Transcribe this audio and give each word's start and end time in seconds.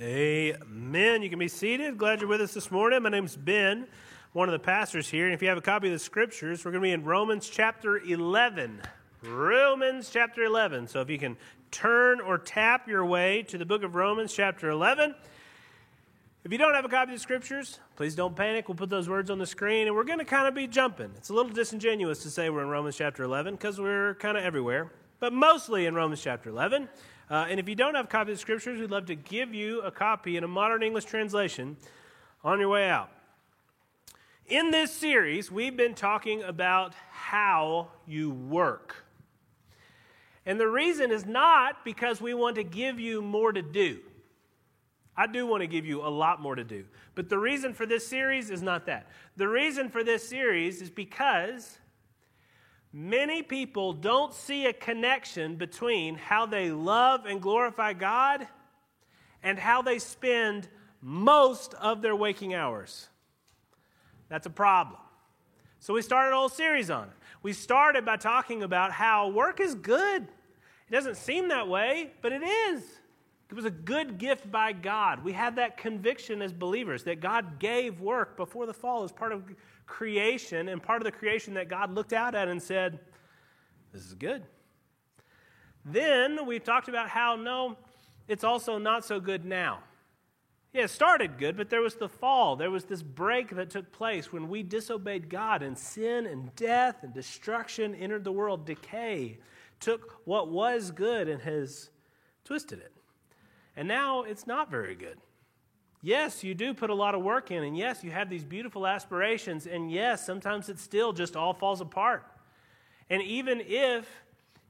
Amen. 0.00 1.20
You 1.20 1.28
can 1.28 1.38
be 1.38 1.48
seated. 1.48 1.98
Glad 1.98 2.20
you're 2.20 2.28
with 2.28 2.40
us 2.40 2.54
this 2.54 2.70
morning. 2.70 3.02
My 3.02 3.10
name's 3.10 3.36
Ben, 3.36 3.86
one 4.32 4.48
of 4.48 4.52
the 4.52 4.58
pastors 4.58 5.10
here. 5.10 5.26
And 5.26 5.34
if 5.34 5.42
you 5.42 5.48
have 5.48 5.58
a 5.58 5.60
copy 5.60 5.88
of 5.88 5.92
the 5.92 5.98
scriptures, 5.98 6.64
we're 6.64 6.70
going 6.70 6.80
to 6.80 6.86
be 6.86 6.92
in 6.92 7.04
Romans 7.04 7.50
chapter 7.50 7.98
11. 7.98 8.80
Romans 9.22 10.08
chapter 10.10 10.42
11. 10.44 10.86
So 10.88 11.02
if 11.02 11.10
you 11.10 11.18
can 11.18 11.36
turn 11.70 12.22
or 12.22 12.38
tap 12.38 12.88
your 12.88 13.04
way 13.04 13.42
to 13.42 13.58
the 13.58 13.66
book 13.66 13.82
of 13.82 13.94
Romans 13.94 14.32
chapter 14.32 14.70
11. 14.70 15.14
If 16.44 16.50
you 16.50 16.56
don't 16.56 16.74
have 16.74 16.86
a 16.86 16.88
copy 16.88 17.12
of 17.12 17.18
the 17.18 17.22
scriptures, 17.22 17.78
please 17.96 18.14
don't 18.14 18.34
panic. 18.34 18.68
We'll 18.68 18.76
put 18.76 18.88
those 18.88 19.06
words 19.06 19.28
on 19.28 19.36
the 19.36 19.44
screen 19.44 19.86
and 19.86 19.94
we're 19.94 20.04
going 20.04 20.18
to 20.18 20.24
kind 20.24 20.48
of 20.48 20.54
be 20.54 20.66
jumping. 20.66 21.10
It's 21.18 21.28
a 21.28 21.34
little 21.34 21.52
disingenuous 21.52 22.22
to 22.22 22.30
say 22.30 22.48
we're 22.48 22.62
in 22.62 22.68
Romans 22.68 22.96
chapter 22.96 23.22
11 23.22 23.56
because 23.56 23.78
we're 23.78 24.14
kind 24.14 24.38
of 24.38 24.44
everywhere, 24.44 24.92
but 25.18 25.34
mostly 25.34 25.84
in 25.84 25.94
Romans 25.94 26.22
chapter 26.22 26.48
11. 26.48 26.88
Uh, 27.30 27.46
and 27.48 27.60
if 27.60 27.68
you 27.68 27.76
don't 27.76 27.94
have 27.94 28.06
a 28.06 28.08
copy 28.08 28.32
of 28.32 28.36
the 28.36 28.40
scriptures, 28.40 28.80
we'd 28.80 28.90
love 28.90 29.06
to 29.06 29.14
give 29.14 29.54
you 29.54 29.80
a 29.82 29.90
copy 29.90 30.36
in 30.36 30.42
a 30.42 30.48
modern 30.48 30.82
English 30.82 31.04
translation 31.04 31.76
on 32.42 32.58
your 32.58 32.68
way 32.68 32.88
out. 32.88 33.10
In 34.48 34.72
this 34.72 34.92
series, 34.92 35.50
we've 35.50 35.76
been 35.76 35.94
talking 35.94 36.42
about 36.42 36.92
how 37.12 37.88
you 38.04 38.30
work. 38.30 39.04
And 40.44 40.58
the 40.58 40.66
reason 40.66 41.12
is 41.12 41.24
not 41.24 41.84
because 41.84 42.20
we 42.20 42.34
want 42.34 42.56
to 42.56 42.64
give 42.64 42.98
you 42.98 43.22
more 43.22 43.52
to 43.52 43.62
do. 43.62 44.00
I 45.16 45.28
do 45.28 45.46
want 45.46 45.60
to 45.60 45.68
give 45.68 45.86
you 45.86 46.00
a 46.00 46.08
lot 46.08 46.40
more 46.40 46.56
to 46.56 46.64
do. 46.64 46.84
But 47.14 47.28
the 47.28 47.38
reason 47.38 47.74
for 47.74 47.86
this 47.86 48.04
series 48.04 48.50
is 48.50 48.60
not 48.60 48.86
that. 48.86 49.06
The 49.36 49.46
reason 49.46 49.88
for 49.88 50.02
this 50.02 50.28
series 50.28 50.82
is 50.82 50.90
because 50.90 51.78
Many 52.92 53.42
people 53.42 53.92
don't 53.92 54.34
see 54.34 54.66
a 54.66 54.72
connection 54.72 55.56
between 55.56 56.16
how 56.16 56.46
they 56.46 56.70
love 56.70 57.24
and 57.24 57.40
glorify 57.40 57.92
God 57.92 58.48
and 59.42 59.58
how 59.58 59.82
they 59.82 59.98
spend 59.98 60.68
most 61.00 61.74
of 61.74 62.02
their 62.02 62.16
waking 62.16 62.52
hours. 62.52 63.08
That's 64.28 64.46
a 64.46 64.50
problem. 64.50 65.00
So 65.78 65.94
we 65.94 66.02
started 66.02 66.32
a 66.32 66.36
whole 66.36 66.48
series 66.48 66.90
on 66.90 67.04
it. 67.04 67.14
We 67.42 67.52
started 67.52 68.04
by 68.04 68.16
talking 68.16 68.62
about 68.62 68.92
how 68.92 69.28
work 69.28 69.60
is 69.60 69.74
good. 69.74 70.22
It 70.22 70.92
doesn't 70.92 71.16
seem 71.16 71.48
that 71.48 71.68
way, 71.68 72.10
but 72.20 72.32
it 72.32 72.42
is. 72.42 72.82
It 73.50 73.56
was 73.56 73.64
a 73.64 73.70
good 73.70 74.18
gift 74.18 74.50
by 74.50 74.72
God. 74.72 75.24
We 75.24 75.32
have 75.32 75.56
that 75.56 75.76
conviction 75.76 76.40
as 76.40 76.52
believers 76.52 77.02
that 77.04 77.20
God 77.20 77.58
gave 77.58 78.00
work 78.00 78.36
before 78.36 78.64
the 78.64 78.72
fall 78.72 79.02
as 79.02 79.10
part 79.10 79.32
of 79.32 79.42
creation 79.86 80.68
and 80.68 80.80
part 80.80 81.02
of 81.02 81.04
the 81.04 81.10
creation 81.10 81.54
that 81.54 81.68
God 81.68 81.92
looked 81.92 82.12
out 82.12 82.36
at 82.36 82.46
and 82.46 82.62
said, 82.62 83.00
This 83.92 84.06
is 84.06 84.14
good. 84.14 84.44
Then 85.84 86.46
we 86.46 86.60
talked 86.60 86.88
about 86.88 87.08
how, 87.08 87.34
no, 87.34 87.76
it's 88.28 88.44
also 88.44 88.78
not 88.78 89.04
so 89.04 89.18
good 89.18 89.44
now. 89.44 89.80
Yeah, 90.72 90.84
it 90.84 90.90
started 90.90 91.36
good, 91.36 91.56
but 91.56 91.70
there 91.70 91.80
was 91.80 91.96
the 91.96 92.08
fall. 92.08 92.54
There 92.54 92.70
was 92.70 92.84
this 92.84 93.02
break 93.02 93.56
that 93.56 93.70
took 93.70 93.90
place 93.90 94.32
when 94.32 94.48
we 94.48 94.62
disobeyed 94.62 95.28
God, 95.28 95.64
and 95.64 95.76
sin 95.76 96.26
and 96.26 96.54
death 96.54 97.02
and 97.02 97.12
destruction 97.12 97.96
entered 97.96 98.22
the 98.22 98.30
world. 98.30 98.64
Decay 98.66 99.38
took 99.80 100.20
what 100.24 100.48
was 100.48 100.92
good 100.92 101.28
and 101.28 101.42
has 101.42 101.90
twisted 102.44 102.78
it. 102.78 102.92
And 103.80 103.88
now 103.88 104.24
it's 104.24 104.46
not 104.46 104.70
very 104.70 104.94
good. 104.94 105.16
Yes, 106.02 106.44
you 106.44 106.54
do 106.54 106.74
put 106.74 106.90
a 106.90 106.94
lot 106.94 107.14
of 107.14 107.22
work 107.22 107.50
in, 107.50 107.64
and 107.64 107.74
yes, 107.74 108.04
you 108.04 108.10
have 108.10 108.28
these 108.28 108.44
beautiful 108.44 108.86
aspirations, 108.86 109.66
and 109.66 109.90
yes, 109.90 110.26
sometimes 110.26 110.68
it 110.68 110.78
still 110.78 111.14
just 111.14 111.34
all 111.34 111.54
falls 111.54 111.80
apart. 111.80 112.26
And 113.08 113.22
even 113.22 113.62
if 113.66 114.06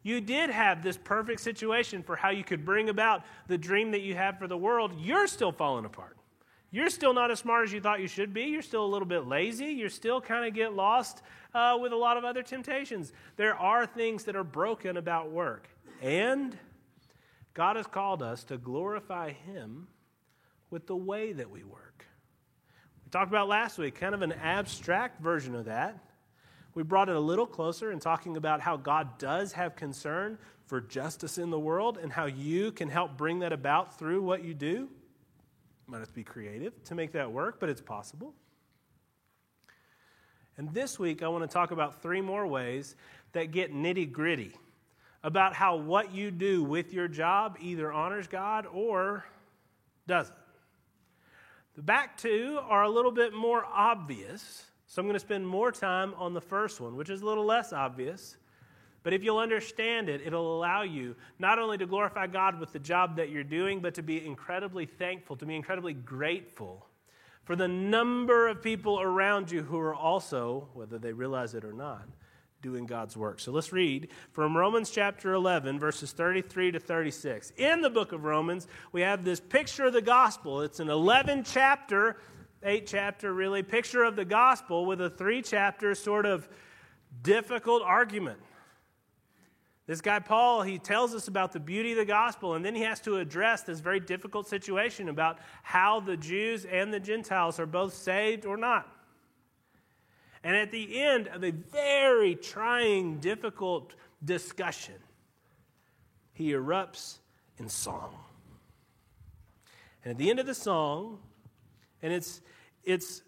you 0.04 0.20
did 0.20 0.48
have 0.50 0.84
this 0.84 0.96
perfect 0.96 1.40
situation 1.40 2.04
for 2.04 2.14
how 2.14 2.30
you 2.30 2.44
could 2.44 2.64
bring 2.64 2.88
about 2.88 3.24
the 3.48 3.58
dream 3.58 3.90
that 3.90 4.02
you 4.02 4.14
have 4.14 4.38
for 4.38 4.46
the 4.46 4.56
world, 4.56 4.92
you're 4.96 5.26
still 5.26 5.50
falling 5.50 5.86
apart. 5.86 6.16
You're 6.70 6.88
still 6.88 7.12
not 7.12 7.32
as 7.32 7.40
smart 7.40 7.64
as 7.64 7.72
you 7.72 7.80
thought 7.80 7.98
you 7.98 8.06
should 8.06 8.32
be. 8.32 8.42
You're 8.44 8.62
still 8.62 8.84
a 8.84 8.86
little 8.86 9.08
bit 9.08 9.26
lazy. 9.26 9.72
You're 9.72 9.88
still 9.88 10.20
kind 10.20 10.46
of 10.46 10.54
get 10.54 10.74
lost 10.74 11.22
uh, 11.52 11.76
with 11.80 11.90
a 11.90 11.96
lot 11.96 12.16
of 12.16 12.24
other 12.24 12.44
temptations. 12.44 13.12
There 13.36 13.56
are 13.56 13.86
things 13.86 14.22
that 14.22 14.36
are 14.36 14.44
broken 14.44 14.98
about 14.98 15.32
work. 15.32 15.66
And 16.00 16.56
God 17.54 17.76
has 17.76 17.86
called 17.86 18.22
us 18.22 18.44
to 18.44 18.58
glorify 18.58 19.32
Him 19.32 19.88
with 20.70 20.86
the 20.86 20.96
way 20.96 21.32
that 21.32 21.50
we 21.50 21.64
work. 21.64 22.06
We 23.04 23.10
talked 23.10 23.30
about 23.30 23.48
last 23.48 23.78
week, 23.78 23.96
kind 23.96 24.14
of 24.14 24.22
an 24.22 24.32
abstract 24.32 25.20
version 25.20 25.54
of 25.54 25.64
that. 25.64 25.98
We 26.74 26.84
brought 26.84 27.08
it 27.08 27.16
a 27.16 27.20
little 27.20 27.46
closer 27.46 27.90
in 27.90 27.98
talking 27.98 28.36
about 28.36 28.60
how 28.60 28.76
God 28.76 29.18
does 29.18 29.52
have 29.52 29.74
concern 29.74 30.38
for 30.66 30.80
justice 30.80 31.36
in 31.36 31.50
the 31.50 31.58
world 31.58 31.98
and 31.98 32.12
how 32.12 32.26
you 32.26 32.70
can 32.70 32.88
help 32.88 33.16
bring 33.16 33.40
that 33.40 33.52
about 33.52 33.98
through 33.98 34.22
what 34.22 34.44
you 34.44 34.54
do. 34.54 34.88
Might 35.88 35.98
have 35.98 36.08
to 36.08 36.14
be 36.14 36.22
creative 36.22 36.84
to 36.84 36.94
make 36.94 37.10
that 37.12 37.32
work, 37.32 37.58
but 37.58 37.68
it's 37.68 37.80
possible. 37.80 38.32
And 40.56 40.72
this 40.72 40.96
week, 40.96 41.24
I 41.24 41.28
want 41.28 41.42
to 41.42 41.52
talk 41.52 41.72
about 41.72 42.00
three 42.02 42.20
more 42.20 42.46
ways 42.46 42.94
that 43.32 43.50
get 43.50 43.74
nitty 43.74 44.12
gritty 44.12 44.54
about 45.22 45.54
how 45.54 45.76
what 45.76 46.12
you 46.14 46.30
do 46.30 46.62
with 46.62 46.92
your 46.92 47.08
job 47.08 47.56
either 47.60 47.92
honors 47.92 48.26
God 48.26 48.66
or 48.66 49.24
doesn't. 50.06 50.36
The 51.76 51.82
back 51.82 52.16
two 52.16 52.58
are 52.62 52.82
a 52.82 52.88
little 52.88 53.12
bit 53.12 53.32
more 53.32 53.64
obvious, 53.64 54.64
so 54.86 55.00
I'm 55.00 55.06
going 55.06 55.14
to 55.14 55.20
spend 55.20 55.46
more 55.46 55.70
time 55.70 56.14
on 56.16 56.34
the 56.34 56.40
first 56.40 56.80
one, 56.80 56.96
which 56.96 57.10
is 57.10 57.22
a 57.22 57.26
little 57.26 57.44
less 57.44 57.72
obvious. 57.72 58.36
But 59.02 59.14
if 59.14 59.22
you'll 59.22 59.38
understand 59.38 60.08
it, 60.08 60.20
it'll 60.24 60.58
allow 60.58 60.82
you 60.82 61.16
not 61.38 61.58
only 61.58 61.78
to 61.78 61.86
glorify 61.86 62.26
God 62.26 62.60
with 62.60 62.72
the 62.72 62.78
job 62.78 63.16
that 63.16 63.30
you're 63.30 63.44
doing, 63.44 63.80
but 63.80 63.94
to 63.94 64.02
be 64.02 64.24
incredibly 64.24 64.84
thankful, 64.84 65.36
to 65.36 65.46
be 65.46 65.54
incredibly 65.54 65.94
grateful 65.94 66.86
for 67.44 67.56
the 67.56 67.68
number 67.68 68.46
of 68.48 68.62
people 68.62 69.00
around 69.00 69.50
you 69.50 69.62
who 69.62 69.78
are 69.78 69.94
also, 69.94 70.68
whether 70.74 70.98
they 70.98 71.12
realize 71.12 71.54
it 71.54 71.64
or 71.64 71.72
not, 71.72 72.06
doing 72.62 72.86
God's 72.86 73.16
work. 73.16 73.40
So 73.40 73.52
let's 73.52 73.72
read 73.72 74.08
from 74.32 74.56
Romans 74.56 74.90
chapter 74.90 75.32
11, 75.32 75.78
verses 75.78 76.12
33 76.12 76.72
to 76.72 76.80
36. 76.80 77.52
In 77.56 77.80
the 77.80 77.90
book 77.90 78.12
of 78.12 78.24
Romans, 78.24 78.66
we 78.92 79.00
have 79.00 79.24
this 79.24 79.40
picture 79.40 79.86
of 79.86 79.92
the 79.92 80.02
gospel. 80.02 80.60
It's 80.60 80.80
an 80.80 80.90
11 80.90 81.44
chapter, 81.44 82.16
eight 82.62 82.86
chapter 82.86 83.32
really, 83.32 83.62
picture 83.62 84.04
of 84.04 84.16
the 84.16 84.24
gospel 84.24 84.84
with 84.84 85.00
a 85.00 85.10
three 85.10 85.42
chapter 85.42 85.94
sort 85.94 86.26
of 86.26 86.48
difficult 87.22 87.82
argument. 87.82 88.38
This 89.86 90.00
guy, 90.00 90.20
Paul, 90.20 90.62
he 90.62 90.78
tells 90.78 91.14
us 91.14 91.26
about 91.26 91.50
the 91.50 91.58
beauty 91.58 91.92
of 91.92 91.98
the 91.98 92.04
gospel, 92.04 92.54
and 92.54 92.64
then 92.64 92.76
he 92.76 92.82
has 92.82 93.00
to 93.00 93.16
address 93.16 93.62
this 93.62 93.80
very 93.80 93.98
difficult 93.98 94.46
situation 94.46 95.08
about 95.08 95.38
how 95.64 95.98
the 95.98 96.16
Jews 96.16 96.64
and 96.64 96.94
the 96.94 97.00
Gentiles 97.00 97.58
are 97.58 97.66
both 97.66 97.94
saved 97.94 98.46
or 98.46 98.56
not. 98.56 98.99
And 100.42 100.56
at 100.56 100.72
the 100.72 101.00
end 101.00 101.28
of 101.28 101.44
a 101.44 101.50
very 101.50 102.34
trying, 102.34 103.18
difficult 103.18 103.94
discussion, 104.24 104.94
he 106.32 106.52
erupts 106.52 107.18
in 107.58 107.68
song. 107.68 108.14
And 110.02 110.12
at 110.12 110.18
the 110.18 110.30
end 110.30 110.40
of 110.40 110.46
the 110.46 110.54
song, 110.54 111.18
and 112.02 112.12
it's, 112.12 112.40
it's, 112.84 113.22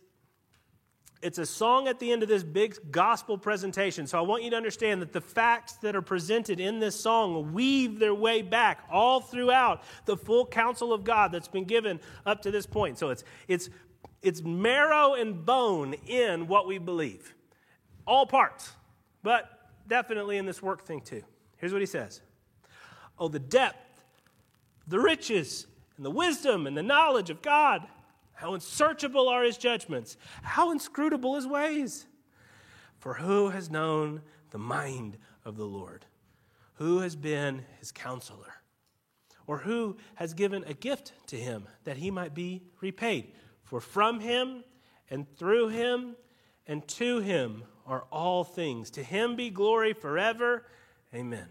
it's 1.21 1.37
a 1.37 1.45
song 1.45 1.87
at 1.87 1.99
the 1.99 2.11
end 2.11 2.23
of 2.23 2.31
this 2.31 2.43
big 2.43 2.79
gospel 2.91 3.37
presentation. 3.37 4.07
So 4.07 4.19
I 4.19 4.23
want 4.23 4.43
you 4.43 4.51
to 4.51 4.57
understand 4.57 5.03
that 5.03 5.13
the 5.13 5.21
facts 5.21 5.75
that 5.83 5.95
are 5.95 6.03
presented 6.03 6.61
in 6.61 6.81
this 6.81 6.99
song 6.99 7.53
weave 7.53 7.99
their 7.99 8.15
way 8.15 8.41
back 8.41 8.85
all 8.91 9.21
throughout 9.21 9.83
the 10.07 10.17
full 10.17 10.47
counsel 10.47 10.95
of 10.95 11.05
God 11.05 11.31
that's 11.31 11.49
been 11.49 11.65
given 11.65 12.01
up 12.25 12.41
to 12.43 12.51
this 12.51 12.65
point. 12.65 12.99
So 12.99 13.11
it's, 13.11 13.25
it's 13.49 13.69
it's 14.23 14.43
marrow 14.43 15.15
and 15.15 15.45
bone 15.45 15.95
in 16.07 16.47
what 16.47 16.67
we 16.67 16.79
believe. 16.79 17.35
All 18.07 18.27
parts, 18.27 18.73
but 19.23 19.69
definitely 19.89 20.39
in 20.39 20.47
this 20.47 20.63
work 20.63 20.85
thing 20.85 21.01
too. 21.01 21.23
Here's 21.57 21.73
what 21.73 21.83
he 21.83 21.87
says 21.87 22.21
Oh, 23.19 23.29
the 23.29 23.39
depth, 23.39 24.05
the 24.87 24.99
riches, 24.99 25.67
and 25.97 26.07
the 26.07 26.11
wisdom 26.11 26.67
and 26.67 26.77
the 26.77 26.83
knowledge 26.83 27.31
of 27.31 27.43
God. 27.43 27.87
How 28.35 28.55
unsearchable 28.55 29.29
are 29.29 29.45
his 29.45 29.57
judgments, 29.57 30.17
how 30.43 30.73
inscrutable 30.73 31.37
his 31.37 31.47
ways. 31.47 32.07
For 32.99 33.15
who 33.15 33.51
has 33.51 33.71
known 33.71 34.23
the 34.51 34.59
mind 34.59 35.19
of 35.45 35.57
the 35.57 35.65
Lord? 35.65 36.07
Who 36.75 37.01
has 37.01 37.15
been 37.15 37.65
his 37.79 37.93
counselor? 37.93 38.55
Or 39.47 39.59
who 39.59 39.97
has 40.15 40.35
given 40.35 40.65
a 40.65 40.75
gift 40.75 41.13
to 41.29 41.37
him 41.37 41.67
that 41.85 41.97
he 41.97 42.11
might 42.11 42.35
be 42.35 42.63
repaid? 42.81 43.33
For 43.73 43.81
from 43.81 44.21
him 44.21 44.65
and 45.09 45.27
through 45.39 45.69
him 45.69 46.15
and 46.67 46.87
to 46.89 47.21
him 47.21 47.65
are 47.87 48.05
all 48.13 48.45
things. 48.45 48.91
To 48.91 49.03
him 49.03 49.35
be 49.35 49.49
glory 49.49 49.95
forever. 49.95 50.67
Amen. 51.15 51.49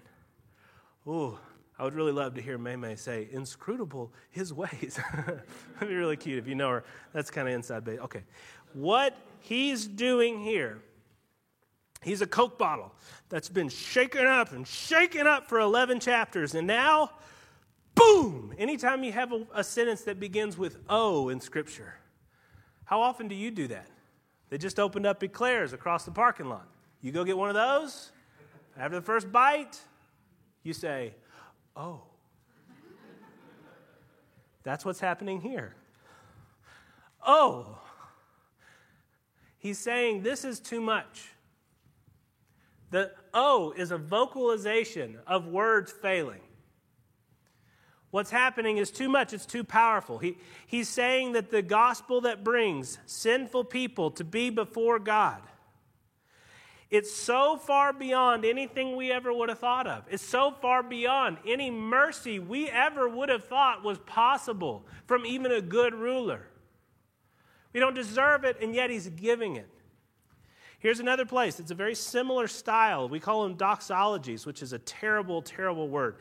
Ooh, 1.07 1.39
I 1.79 1.83
would 1.83 1.95
really 1.95 2.11
love 2.11 2.35
to 2.35 2.41
hear 2.43 2.59
May 2.59 2.75
May 2.75 2.95
say, 2.95 3.27
inscrutable 3.31 4.13
his 4.29 4.53
ways. 4.53 4.99
That'd 5.15 5.41
be 5.79 5.95
really 5.95 6.15
cute 6.15 6.37
if 6.37 6.47
you 6.47 6.53
know 6.53 6.69
her. 6.69 6.83
That's 7.11 7.31
kind 7.31 7.47
of 7.47 7.55
inside 7.55 7.83
base. 7.83 7.99
Okay. 8.01 8.21
What 8.73 9.17
he's 9.39 9.87
doing 9.87 10.43
here, 10.43 10.77
he's 12.03 12.21
a 12.21 12.27
Coke 12.27 12.59
bottle 12.59 12.93
that's 13.29 13.49
been 13.49 13.67
shaken 13.67 14.27
up 14.27 14.51
and 14.51 14.67
shaken 14.67 15.25
up 15.25 15.49
for 15.49 15.59
11 15.59 15.99
chapters. 15.99 16.53
And 16.53 16.67
now, 16.67 17.13
boom! 17.95 18.53
Anytime 18.59 19.03
you 19.03 19.11
have 19.11 19.31
a, 19.31 19.47
a 19.55 19.63
sentence 19.63 20.03
that 20.03 20.19
begins 20.19 20.55
with 20.55 20.77
O 20.87 21.29
in 21.29 21.41
Scripture, 21.41 21.95
how 22.91 23.01
often 23.01 23.29
do 23.29 23.35
you 23.35 23.51
do 23.51 23.69
that? 23.69 23.87
They 24.49 24.57
just 24.57 24.77
opened 24.77 25.05
up 25.05 25.23
eclairs 25.23 25.71
across 25.71 26.03
the 26.03 26.11
parking 26.11 26.49
lot. 26.49 26.67
You 26.99 27.13
go 27.13 27.23
get 27.23 27.37
one 27.37 27.47
of 27.47 27.55
those. 27.55 28.11
After 28.77 28.97
the 28.97 29.01
first 29.01 29.31
bite, 29.31 29.79
you 30.63 30.73
say, 30.73 31.15
Oh. 31.73 32.01
That's 34.63 34.83
what's 34.83 34.99
happening 34.99 35.39
here. 35.39 35.73
Oh. 37.25 37.79
He's 39.57 39.79
saying 39.79 40.23
this 40.23 40.43
is 40.43 40.59
too 40.59 40.81
much. 40.81 41.29
The 42.89 43.13
O 43.33 43.73
is 43.77 43.91
a 43.91 43.97
vocalization 43.97 45.17
of 45.25 45.47
words 45.47 45.93
failing. 45.93 46.41
What's 48.11 48.31
happening 48.31 48.77
is 48.77 48.91
too 48.91 49.07
much, 49.07 49.33
it's 49.33 49.45
too 49.45 49.63
powerful. 49.63 50.17
He, 50.17 50.37
he's 50.67 50.89
saying 50.89 51.31
that 51.31 51.49
the 51.49 51.61
gospel 51.61 52.21
that 52.21 52.43
brings 52.43 52.97
sinful 53.05 53.65
people 53.65 54.11
to 54.11 54.25
be 54.25 54.49
before 54.49 54.99
God, 54.99 55.41
it's 56.89 57.13
so 57.13 57.55
far 57.55 57.93
beyond 57.93 58.43
anything 58.43 58.97
we 58.97 59.13
ever 59.13 59.31
would 59.31 59.47
have 59.47 59.59
thought 59.59 59.87
of. 59.87 60.03
It's 60.09 60.21
so 60.21 60.51
far 60.51 60.83
beyond 60.83 61.37
any 61.47 61.71
mercy 61.71 62.37
we 62.37 62.69
ever 62.69 63.07
would 63.07 63.29
have 63.29 63.45
thought 63.45 63.81
was 63.81 63.97
possible 63.99 64.85
from 65.07 65.25
even 65.25 65.53
a 65.53 65.61
good 65.61 65.93
ruler. 65.93 66.47
We 67.71 67.79
don't 67.79 67.95
deserve 67.95 68.43
it, 68.43 68.57
and 68.61 68.75
yet 68.75 68.89
he's 68.89 69.07
giving 69.07 69.55
it. 69.55 69.69
Here's 70.81 70.99
another 70.99 71.25
place. 71.25 71.59
It's 71.59 71.69
a 71.69 71.75
very 71.75 71.93
similar 71.93 72.47
style. 72.47 73.07
We 73.07 73.19
call 73.19 73.43
them 73.43 73.55
doxologies, 73.55 74.47
which 74.47 74.63
is 74.63 74.73
a 74.73 74.79
terrible, 74.79 75.43
terrible 75.43 75.87
word. 75.87 76.15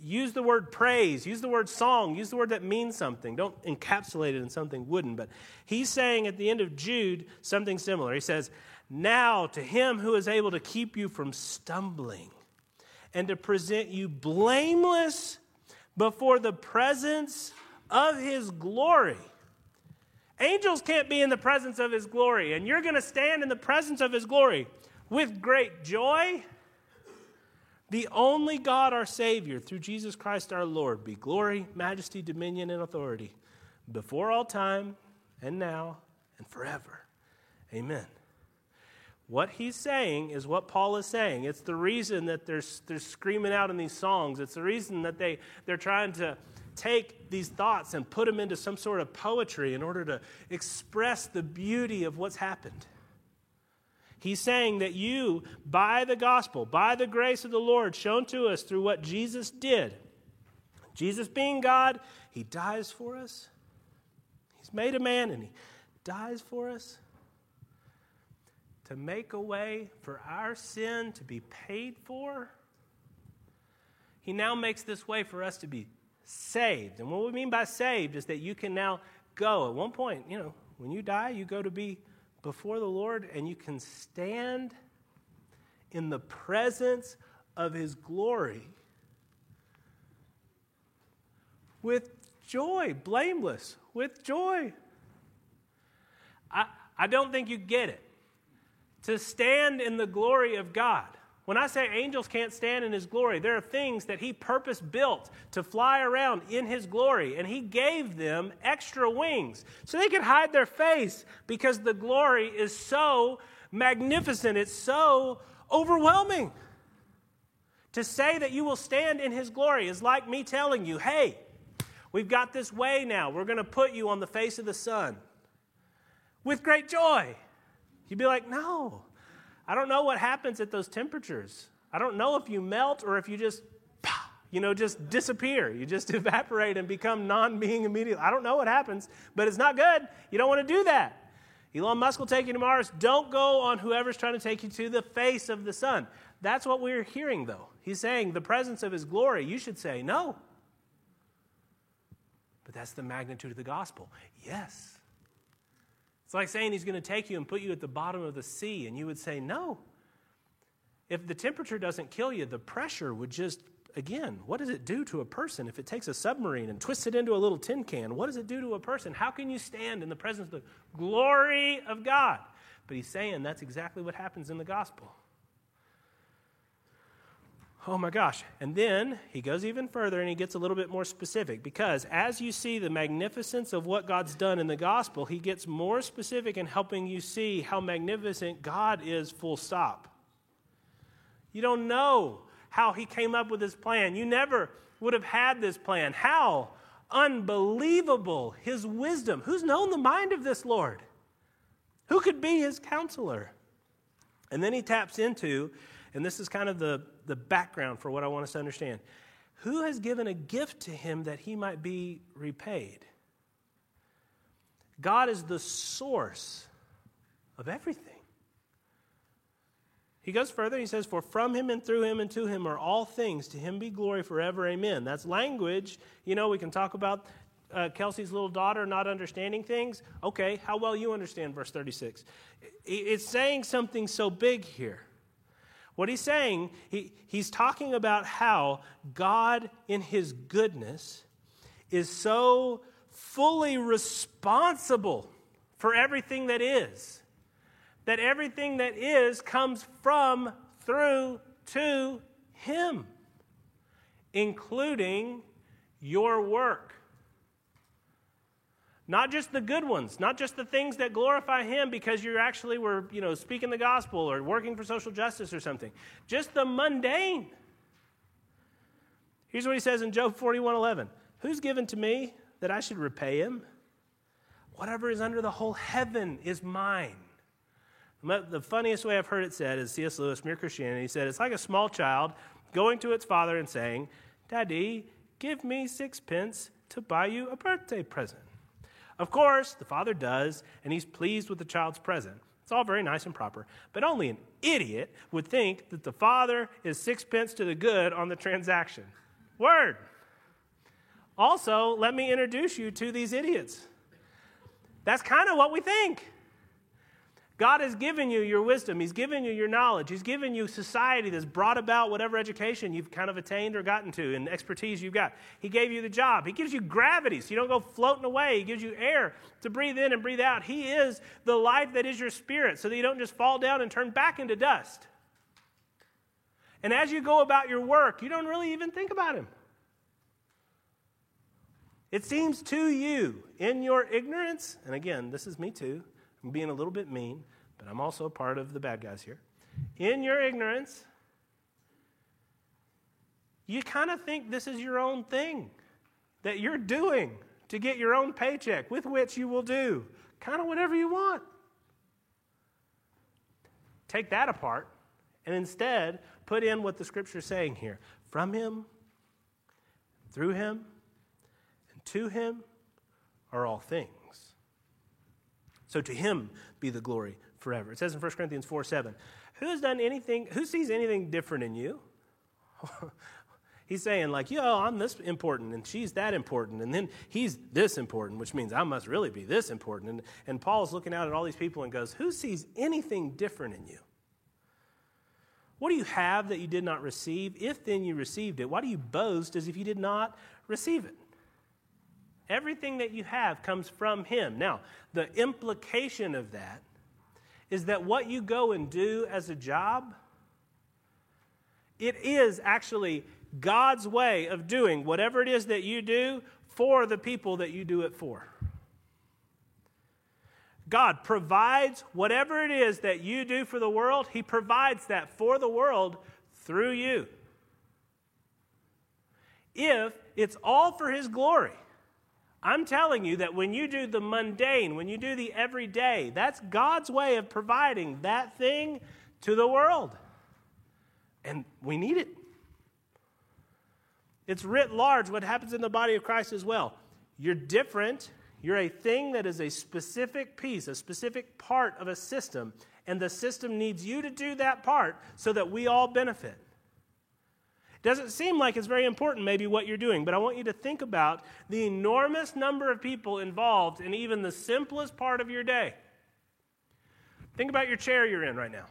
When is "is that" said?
78.14-78.36, 246.62-248.20, 397.70-398.04, 405.48-405.82, 412.70-413.20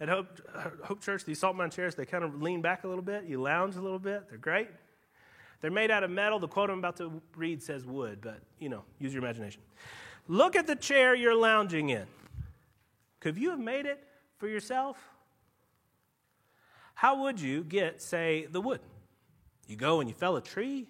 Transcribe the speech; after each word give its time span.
At 0.00 0.08
Hope, 0.08 0.40
uh, 0.54 0.70
Hope 0.84 1.02
Church, 1.02 1.24
these 1.24 1.40
salt 1.40 1.56
mine 1.56 1.70
chairs, 1.70 1.94
they 1.94 2.06
kind 2.06 2.24
of 2.24 2.40
lean 2.40 2.62
back 2.62 2.84
a 2.84 2.88
little 2.88 3.02
bit. 3.02 3.24
You 3.24 3.42
lounge 3.42 3.76
a 3.76 3.80
little 3.80 3.98
bit. 3.98 4.28
They're 4.28 4.38
great. 4.38 4.68
They're 5.60 5.70
made 5.70 5.90
out 5.90 6.04
of 6.04 6.10
metal. 6.10 6.38
The 6.38 6.48
quote 6.48 6.70
I'm 6.70 6.78
about 6.78 6.96
to 6.98 7.20
read 7.36 7.62
says 7.62 7.84
wood, 7.84 8.20
but, 8.22 8.40
you 8.58 8.68
know, 8.68 8.84
use 8.98 9.12
your 9.12 9.22
imagination. 9.22 9.60
Look 10.28 10.56
at 10.56 10.66
the 10.66 10.76
chair 10.76 11.14
you're 11.14 11.34
lounging 11.34 11.90
in. 11.90 12.06
Could 13.20 13.36
you 13.36 13.50
have 13.50 13.58
made 13.58 13.86
it 13.86 14.02
for 14.38 14.48
yourself? 14.48 14.96
How 16.98 17.22
would 17.22 17.40
you 17.40 17.62
get, 17.62 18.02
say, 18.02 18.48
the 18.50 18.60
wood? 18.60 18.80
You 19.68 19.76
go 19.76 20.00
and 20.00 20.10
you 20.10 20.16
fell 20.16 20.34
a 20.34 20.40
tree, 20.40 20.88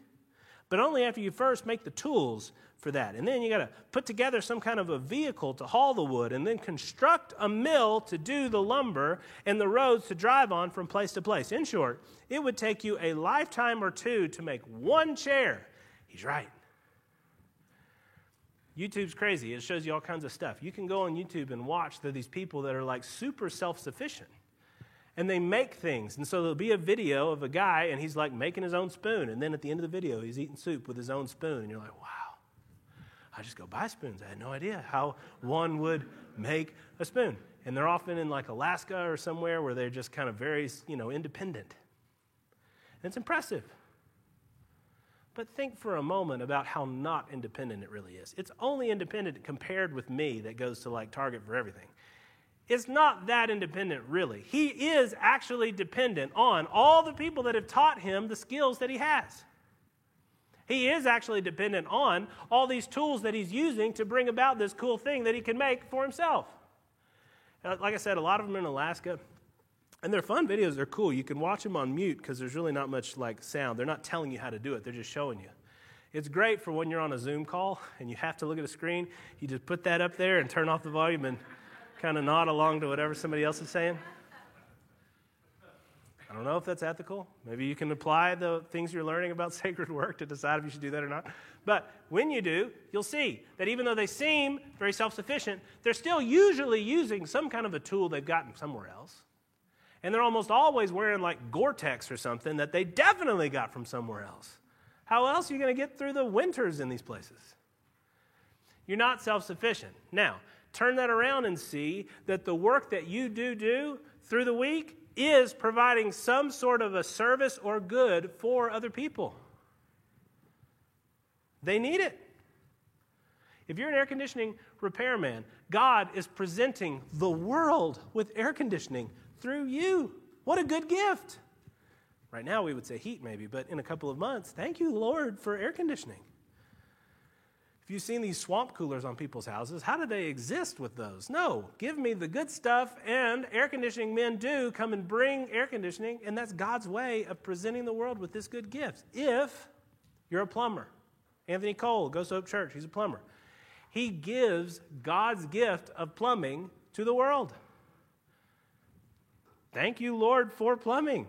but 0.70 0.80
only 0.80 1.04
after 1.04 1.20
you 1.20 1.30
first 1.30 1.66
make 1.66 1.84
the 1.84 1.90
tools 1.90 2.52
for 2.78 2.90
that. 2.92 3.14
And 3.14 3.28
then 3.28 3.42
you 3.42 3.50
got 3.50 3.58
to 3.58 3.68
put 3.92 4.06
together 4.06 4.40
some 4.40 4.58
kind 4.58 4.80
of 4.80 4.88
a 4.88 4.96
vehicle 4.98 5.52
to 5.52 5.66
haul 5.66 5.92
the 5.92 6.02
wood 6.02 6.32
and 6.32 6.46
then 6.46 6.56
construct 6.56 7.34
a 7.38 7.46
mill 7.46 8.00
to 8.00 8.16
do 8.16 8.48
the 8.48 8.62
lumber 8.62 9.20
and 9.44 9.60
the 9.60 9.68
roads 9.68 10.06
to 10.06 10.14
drive 10.14 10.50
on 10.50 10.70
from 10.70 10.86
place 10.86 11.12
to 11.12 11.20
place. 11.20 11.52
In 11.52 11.66
short, 11.66 12.02
it 12.30 12.42
would 12.42 12.56
take 12.56 12.84
you 12.84 12.96
a 13.02 13.12
lifetime 13.12 13.84
or 13.84 13.90
two 13.90 14.28
to 14.28 14.40
make 14.40 14.62
one 14.62 15.14
chair. 15.14 15.66
He's 16.06 16.24
right. 16.24 16.48
YouTube's 18.78 19.12
crazy. 19.12 19.52
It 19.52 19.62
shows 19.62 19.84
you 19.84 19.92
all 19.92 20.00
kinds 20.00 20.24
of 20.24 20.32
stuff. 20.32 20.62
You 20.62 20.72
can 20.72 20.86
go 20.86 21.02
on 21.02 21.16
YouTube 21.16 21.50
and 21.50 21.66
watch. 21.66 22.00
These 22.00 22.28
people 22.28 22.62
that 22.62 22.74
are 22.74 22.82
like 22.82 23.04
super 23.04 23.50
self 23.50 23.78
sufficient 23.78 24.30
and 25.18 25.28
they 25.28 25.40
make 25.40 25.74
things. 25.74 26.16
And 26.16 26.26
so 26.26 26.42
there'll 26.42 26.54
be 26.54 26.70
a 26.70 26.76
video 26.76 27.32
of 27.32 27.42
a 27.42 27.48
guy, 27.48 27.88
and 27.90 28.00
he's 28.00 28.14
like 28.14 28.32
making 28.32 28.62
his 28.62 28.72
own 28.72 28.88
spoon. 28.88 29.30
And 29.30 29.42
then 29.42 29.52
at 29.52 29.60
the 29.60 29.68
end 29.68 29.80
of 29.80 29.82
the 29.82 29.88
video, 29.88 30.20
he's 30.20 30.38
eating 30.38 30.54
soup 30.54 30.86
with 30.86 30.96
his 30.96 31.10
own 31.10 31.26
spoon. 31.26 31.62
And 31.62 31.68
you're 31.68 31.80
like, 31.80 32.00
wow, 32.00 32.36
I 33.36 33.42
just 33.42 33.56
go 33.56 33.66
buy 33.66 33.88
spoons. 33.88 34.22
I 34.22 34.28
had 34.28 34.38
no 34.38 34.52
idea 34.52 34.84
how 34.88 35.16
one 35.40 35.80
would 35.80 36.04
make 36.36 36.76
a 37.00 37.04
spoon. 37.04 37.36
And 37.66 37.76
they're 37.76 37.88
often 37.88 38.16
in 38.16 38.28
like 38.28 38.48
Alaska 38.48 38.96
or 38.96 39.16
somewhere 39.16 39.60
where 39.60 39.74
they're 39.74 39.90
just 39.90 40.12
kind 40.12 40.28
of 40.28 40.36
very, 40.36 40.70
you 40.86 40.96
know, 40.96 41.10
independent. 41.10 41.74
And 43.02 43.10
it's 43.10 43.16
impressive. 43.16 43.64
But 45.34 45.48
think 45.56 45.80
for 45.80 45.96
a 45.96 46.02
moment 46.02 46.44
about 46.44 46.64
how 46.64 46.84
not 46.84 47.26
independent 47.32 47.82
it 47.82 47.90
really 47.90 48.14
is. 48.14 48.36
It's 48.38 48.52
only 48.60 48.90
independent 48.90 49.42
compared 49.42 49.92
with 49.92 50.10
me 50.10 50.40
that 50.42 50.56
goes 50.56 50.78
to 50.80 50.90
like 50.90 51.10
Target 51.10 51.42
for 51.44 51.56
everything. 51.56 51.88
Is 52.68 52.88
not 52.88 53.26
that 53.26 53.50
independent, 53.50 54.04
really. 54.08 54.44
He 54.46 54.66
is 54.68 55.14
actually 55.18 55.72
dependent 55.72 56.32
on 56.34 56.66
all 56.66 57.02
the 57.02 57.12
people 57.12 57.42
that 57.44 57.54
have 57.54 57.66
taught 57.66 58.00
him 58.00 58.28
the 58.28 58.36
skills 58.36 58.78
that 58.78 58.90
he 58.90 58.98
has. 58.98 59.44
He 60.66 60.88
is 60.88 61.06
actually 61.06 61.40
dependent 61.40 61.86
on 61.88 62.28
all 62.50 62.66
these 62.66 62.86
tools 62.86 63.22
that 63.22 63.32
he's 63.32 63.50
using 63.50 63.94
to 63.94 64.04
bring 64.04 64.28
about 64.28 64.58
this 64.58 64.74
cool 64.74 64.98
thing 64.98 65.24
that 65.24 65.34
he 65.34 65.40
can 65.40 65.56
make 65.56 65.84
for 65.90 66.02
himself. 66.02 66.46
Uh, 67.64 67.76
like 67.80 67.94
I 67.94 67.96
said, 67.96 68.18
a 68.18 68.20
lot 68.20 68.38
of 68.38 68.46
them 68.46 68.56
are 68.56 68.58
in 68.58 68.64
Alaska. 68.66 69.18
And 70.02 70.12
they're 70.12 70.22
fun 70.22 70.46
videos. 70.46 70.76
They're 70.76 70.86
cool. 70.86 71.12
You 71.12 71.24
can 71.24 71.40
watch 71.40 71.62
them 71.62 71.74
on 71.74 71.94
mute 71.94 72.18
because 72.18 72.38
there's 72.38 72.54
really 72.54 72.70
not 72.70 72.88
much 72.88 73.16
like 73.16 73.42
sound. 73.42 73.78
They're 73.78 73.86
not 73.86 74.04
telling 74.04 74.30
you 74.30 74.38
how 74.38 74.50
to 74.50 74.58
do 74.58 74.74
it. 74.74 74.84
They're 74.84 74.92
just 74.92 75.10
showing 75.10 75.40
you. 75.40 75.48
It's 76.12 76.28
great 76.28 76.62
for 76.62 76.72
when 76.72 76.90
you're 76.90 77.00
on 77.00 77.12
a 77.12 77.18
Zoom 77.18 77.44
call 77.44 77.80
and 77.98 78.08
you 78.08 78.16
have 78.16 78.36
to 78.38 78.46
look 78.46 78.58
at 78.58 78.64
a 78.64 78.68
screen. 78.68 79.08
You 79.40 79.48
just 79.48 79.66
put 79.66 79.82
that 79.84 80.00
up 80.00 80.16
there 80.16 80.38
and 80.38 80.48
turn 80.48 80.68
off 80.68 80.82
the 80.82 80.90
volume 80.90 81.24
and 81.24 81.38
kind 81.98 82.16
of 82.16 82.24
nod 82.24 82.48
along 82.48 82.80
to 82.80 82.88
whatever 82.88 83.14
somebody 83.14 83.44
else 83.44 83.60
is 83.60 83.70
saying. 83.70 83.98
I 86.30 86.34
don't 86.34 86.44
know 86.44 86.58
if 86.58 86.64
that's 86.64 86.82
ethical. 86.82 87.26
Maybe 87.46 87.64
you 87.64 87.74
can 87.74 87.90
apply 87.90 88.34
the 88.34 88.62
things 88.70 88.92
you're 88.92 89.04
learning 89.04 89.30
about 89.30 89.54
sacred 89.64 89.90
work 89.90 90.18
to 90.18 90.26
decide 90.26 90.58
if 90.58 90.64
you 90.64 90.70
should 90.70 90.80
do 90.80 90.90
that 90.90 91.02
or 91.02 91.08
not. 91.08 91.26
But 91.64 91.90
when 92.10 92.30
you 92.30 92.42
do, 92.42 92.70
you'll 92.92 93.02
see 93.02 93.42
that 93.56 93.68
even 93.68 93.84
though 93.84 93.94
they 93.94 94.06
seem 94.06 94.60
very 94.78 94.92
self 94.92 95.14
sufficient, 95.14 95.60
they're 95.82 95.94
still 95.94 96.20
usually 96.20 96.80
using 96.80 97.26
some 97.26 97.48
kind 97.48 97.66
of 97.66 97.74
a 97.74 97.80
tool 97.80 98.08
they've 98.08 98.24
gotten 98.24 98.54
somewhere 98.54 98.88
else. 98.88 99.22
And 100.02 100.14
they're 100.14 100.22
almost 100.22 100.50
always 100.50 100.92
wearing 100.92 101.20
like 101.20 101.50
Gore 101.50 101.72
Tex 101.72 102.10
or 102.10 102.16
something 102.16 102.58
that 102.58 102.72
they 102.72 102.84
definitely 102.84 103.48
got 103.48 103.72
from 103.72 103.84
somewhere 103.84 104.22
else. 104.22 104.58
How 105.04 105.26
else 105.26 105.50
are 105.50 105.54
you 105.54 105.60
going 105.60 105.74
to 105.74 105.80
get 105.80 105.98
through 105.98 106.12
the 106.12 106.24
winters 106.24 106.80
in 106.80 106.88
these 106.88 107.02
places? 107.02 107.54
You're 108.86 108.98
not 108.98 109.22
self 109.22 109.44
sufficient. 109.44 109.94
Now, 110.12 110.36
turn 110.72 110.96
that 110.96 111.10
around 111.10 111.44
and 111.44 111.58
see 111.58 112.06
that 112.26 112.44
the 112.44 112.54
work 112.54 112.90
that 112.90 113.06
you 113.06 113.28
do 113.28 113.54
do 113.54 113.98
through 114.24 114.44
the 114.44 114.54
week 114.54 114.96
is 115.16 115.52
providing 115.52 116.12
some 116.12 116.50
sort 116.50 116.80
of 116.80 116.94
a 116.94 117.02
service 117.02 117.58
or 117.62 117.80
good 117.80 118.30
for 118.38 118.70
other 118.70 118.90
people. 118.90 119.34
They 121.62 121.78
need 121.78 122.00
it. 122.00 122.18
If 123.66 123.78
you're 123.78 123.88
an 123.88 123.94
air 123.94 124.06
conditioning 124.06 124.54
repairman, 124.80 125.44
God 125.70 126.08
is 126.14 126.26
presenting 126.26 127.02
the 127.14 127.28
world 127.28 128.00
with 128.14 128.32
air 128.36 128.52
conditioning 128.52 129.10
through 129.40 129.64
you. 129.64 130.14
What 130.44 130.58
a 130.58 130.64
good 130.64 130.88
gift. 130.88 131.38
Right 132.30 132.44
now, 132.44 132.62
we 132.62 132.74
would 132.74 132.86
say 132.86 132.98
heat, 132.98 133.22
maybe, 133.22 133.46
but 133.46 133.68
in 133.70 133.78
a 133.78 133.82
couple 133.82 134.08
of 134.08 134.18
months, 134.18 134.52
thank 134.52 134.80
you, 134.80 134.94
Lord, 134.94 135.38
for 135.38 135.56
air 135.56 135.72
conditioning. 135.72 136.20
If 137.88 137.92
you've 137.92 138.02
seen 138.02 138.20
these 138.20 138.36
swamp 138.36 138.74
coolers 138.74 139.06
on 139.06 139.16
people's 139.16 139.46
houses, 139.46 139.80
how 139.80 139.96
do 139.96 140.04
they 140.04 140.24
exist 140.24 140.78
with 140.78 140.94
those? 140.94 141.30
No, 141.30 141.64
give 141.78 141.96
me 141.96 142.12
the 142.12 142.28
good 142.28 142.50
stuff, 142.50 142.94
and 143.06 143.46
air 143.50 143.66
conditioning 143.66 144.14
men 144.14 144.36
do 144.36 144.70
come 144.70 144.92
and 144.92 145.08
bring 145.08 145.50
air 145.50 145.66
conditioning, 145.66 146.18
and 146.22 146.36
that's 146.36 146.52
God's 146.52 146.86
way 146.86 147.24
of 147.24 147.42
presenting 147.42 147.86
the 147.86 147.92
world 147.94 148.18
with 148.18 148.30
this 148.30 148.46
good 148.46 148.68
gift. 148.68 149.04
If 149.14 149.68
you're 150.28 150.42
a 150.42 150.46
plumber, 150.46 150.88
Anthony 151.48 151.72
Cole 151.72 152.10
goes 152.10 152.28
to 152.28 152.34
Hope 152.34 152.46
Church, 152.46 152.74
he's 152.74 152.84
a 152.84 152.88
plumber. 152.88 153.22
He 153.88 154.10
gives 154.10 154.82
God's 155.02 155.46
gift 155.46 155.88
of 155.96 156.14
plumbing 156.14 156.68
to 156.92 157.04
the 157.04 157.14
world. 157.14 157.54
Thank 159.72 159.98
you, 159.98 160.14
Lord, 160.14 160.52
for 160.52 160.76
plumbing. 160.76 161.26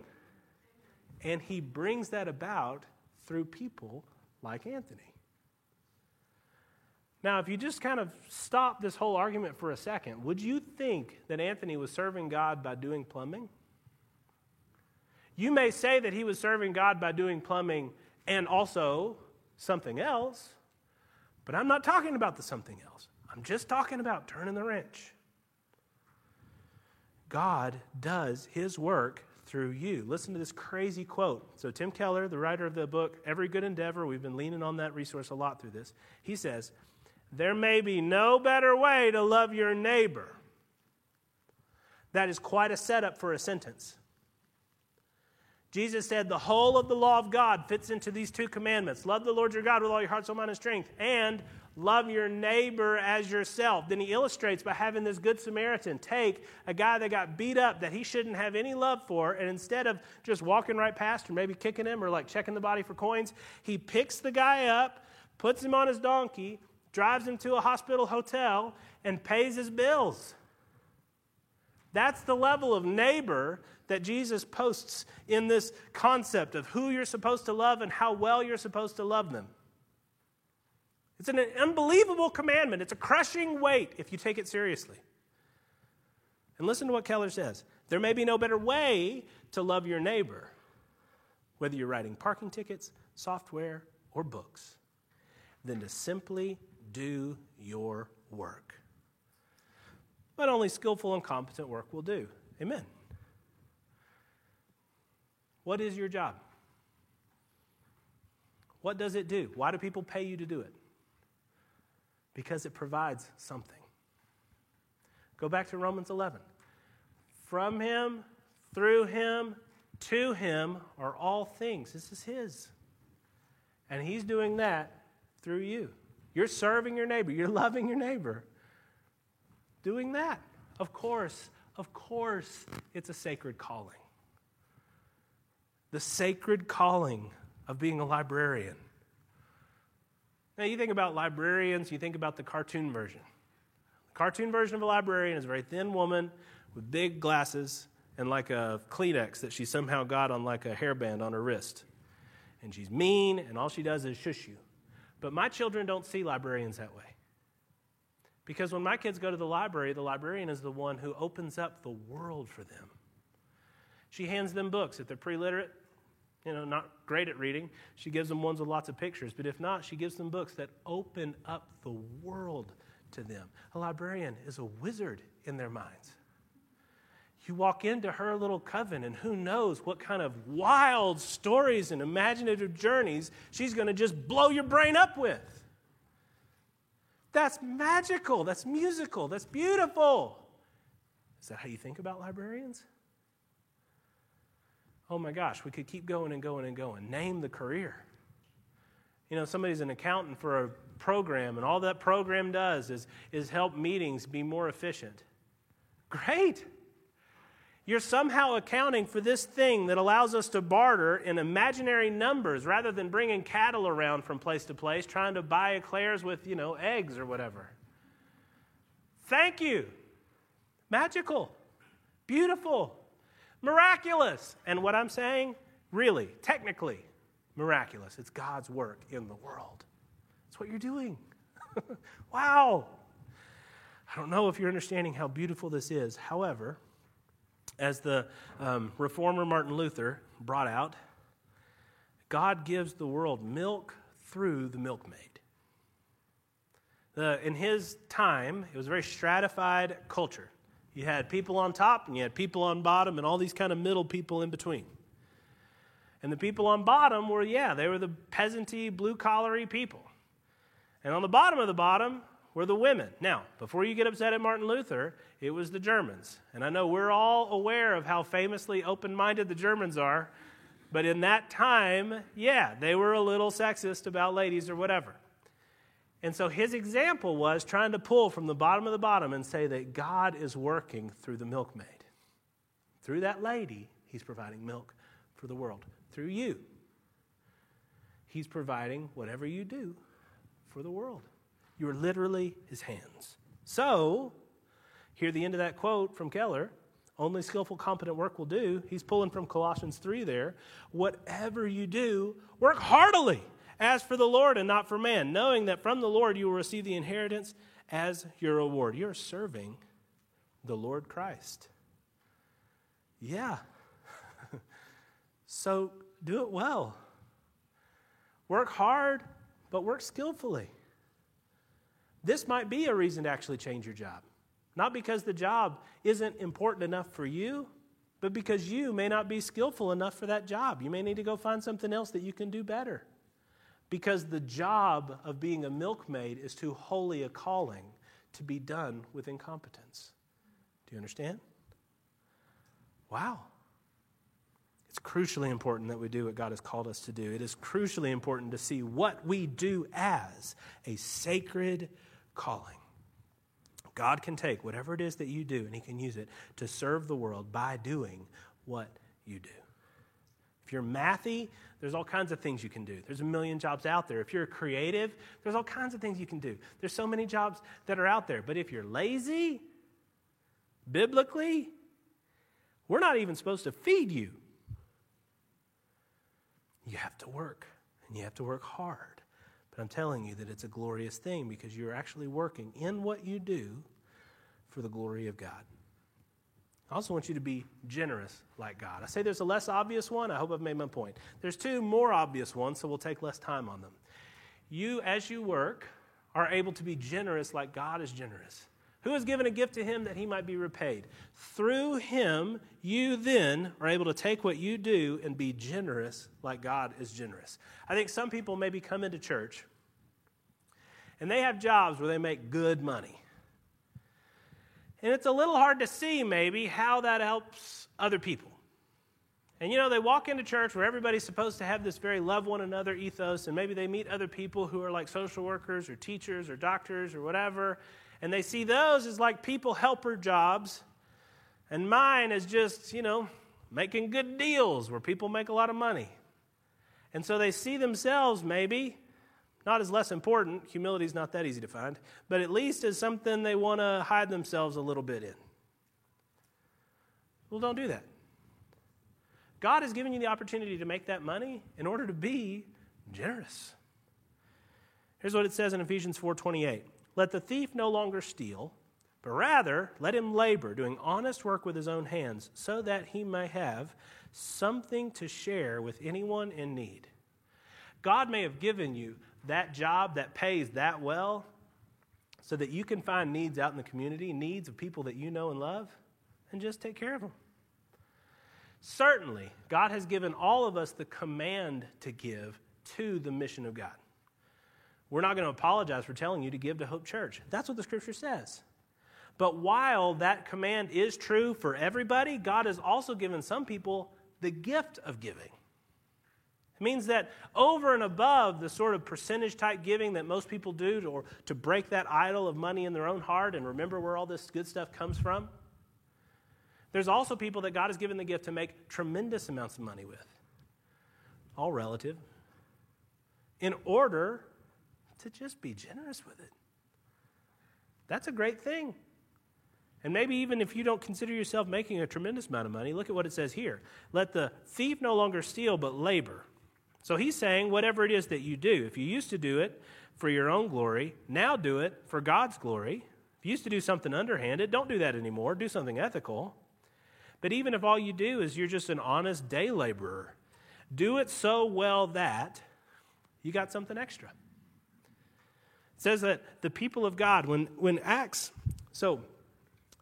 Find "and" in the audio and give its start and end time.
1.24-1.40, 18.26-18.48, 50.50-50.56, 50.98-51.42, 59.34-59.48, 69.04-69.22, 77.82-77.90, 86.56-86.66, 101.14-101.22, 123.90-124.06, 148.18-148.28, 152.62-152.74, 153.38-153.56, 179.04-179.16, 181.90-182.02, 196.32-196.42, 196.66-196.76, 201.56-201.64, 224.66-224.82, 252.06-252.16, 253.18-253.26, 256.22-256.30, 261.02-261.14, 266.52-266.64, 276.22-276.34, 279.32-279.46, 304.56-304.66, 355.66-355.74, 378.08-378.16, 405.24-405.36, 411.20-411.30, 415.02-415.12, 419.60-419.70, 423.46-423.54, 428.22-428.32, 431.70-431.88, 437.14-437.24, 475.50-475.60, 476.52-476.62, 497.94-498.02, 503.54-503.66, 520.02-520.12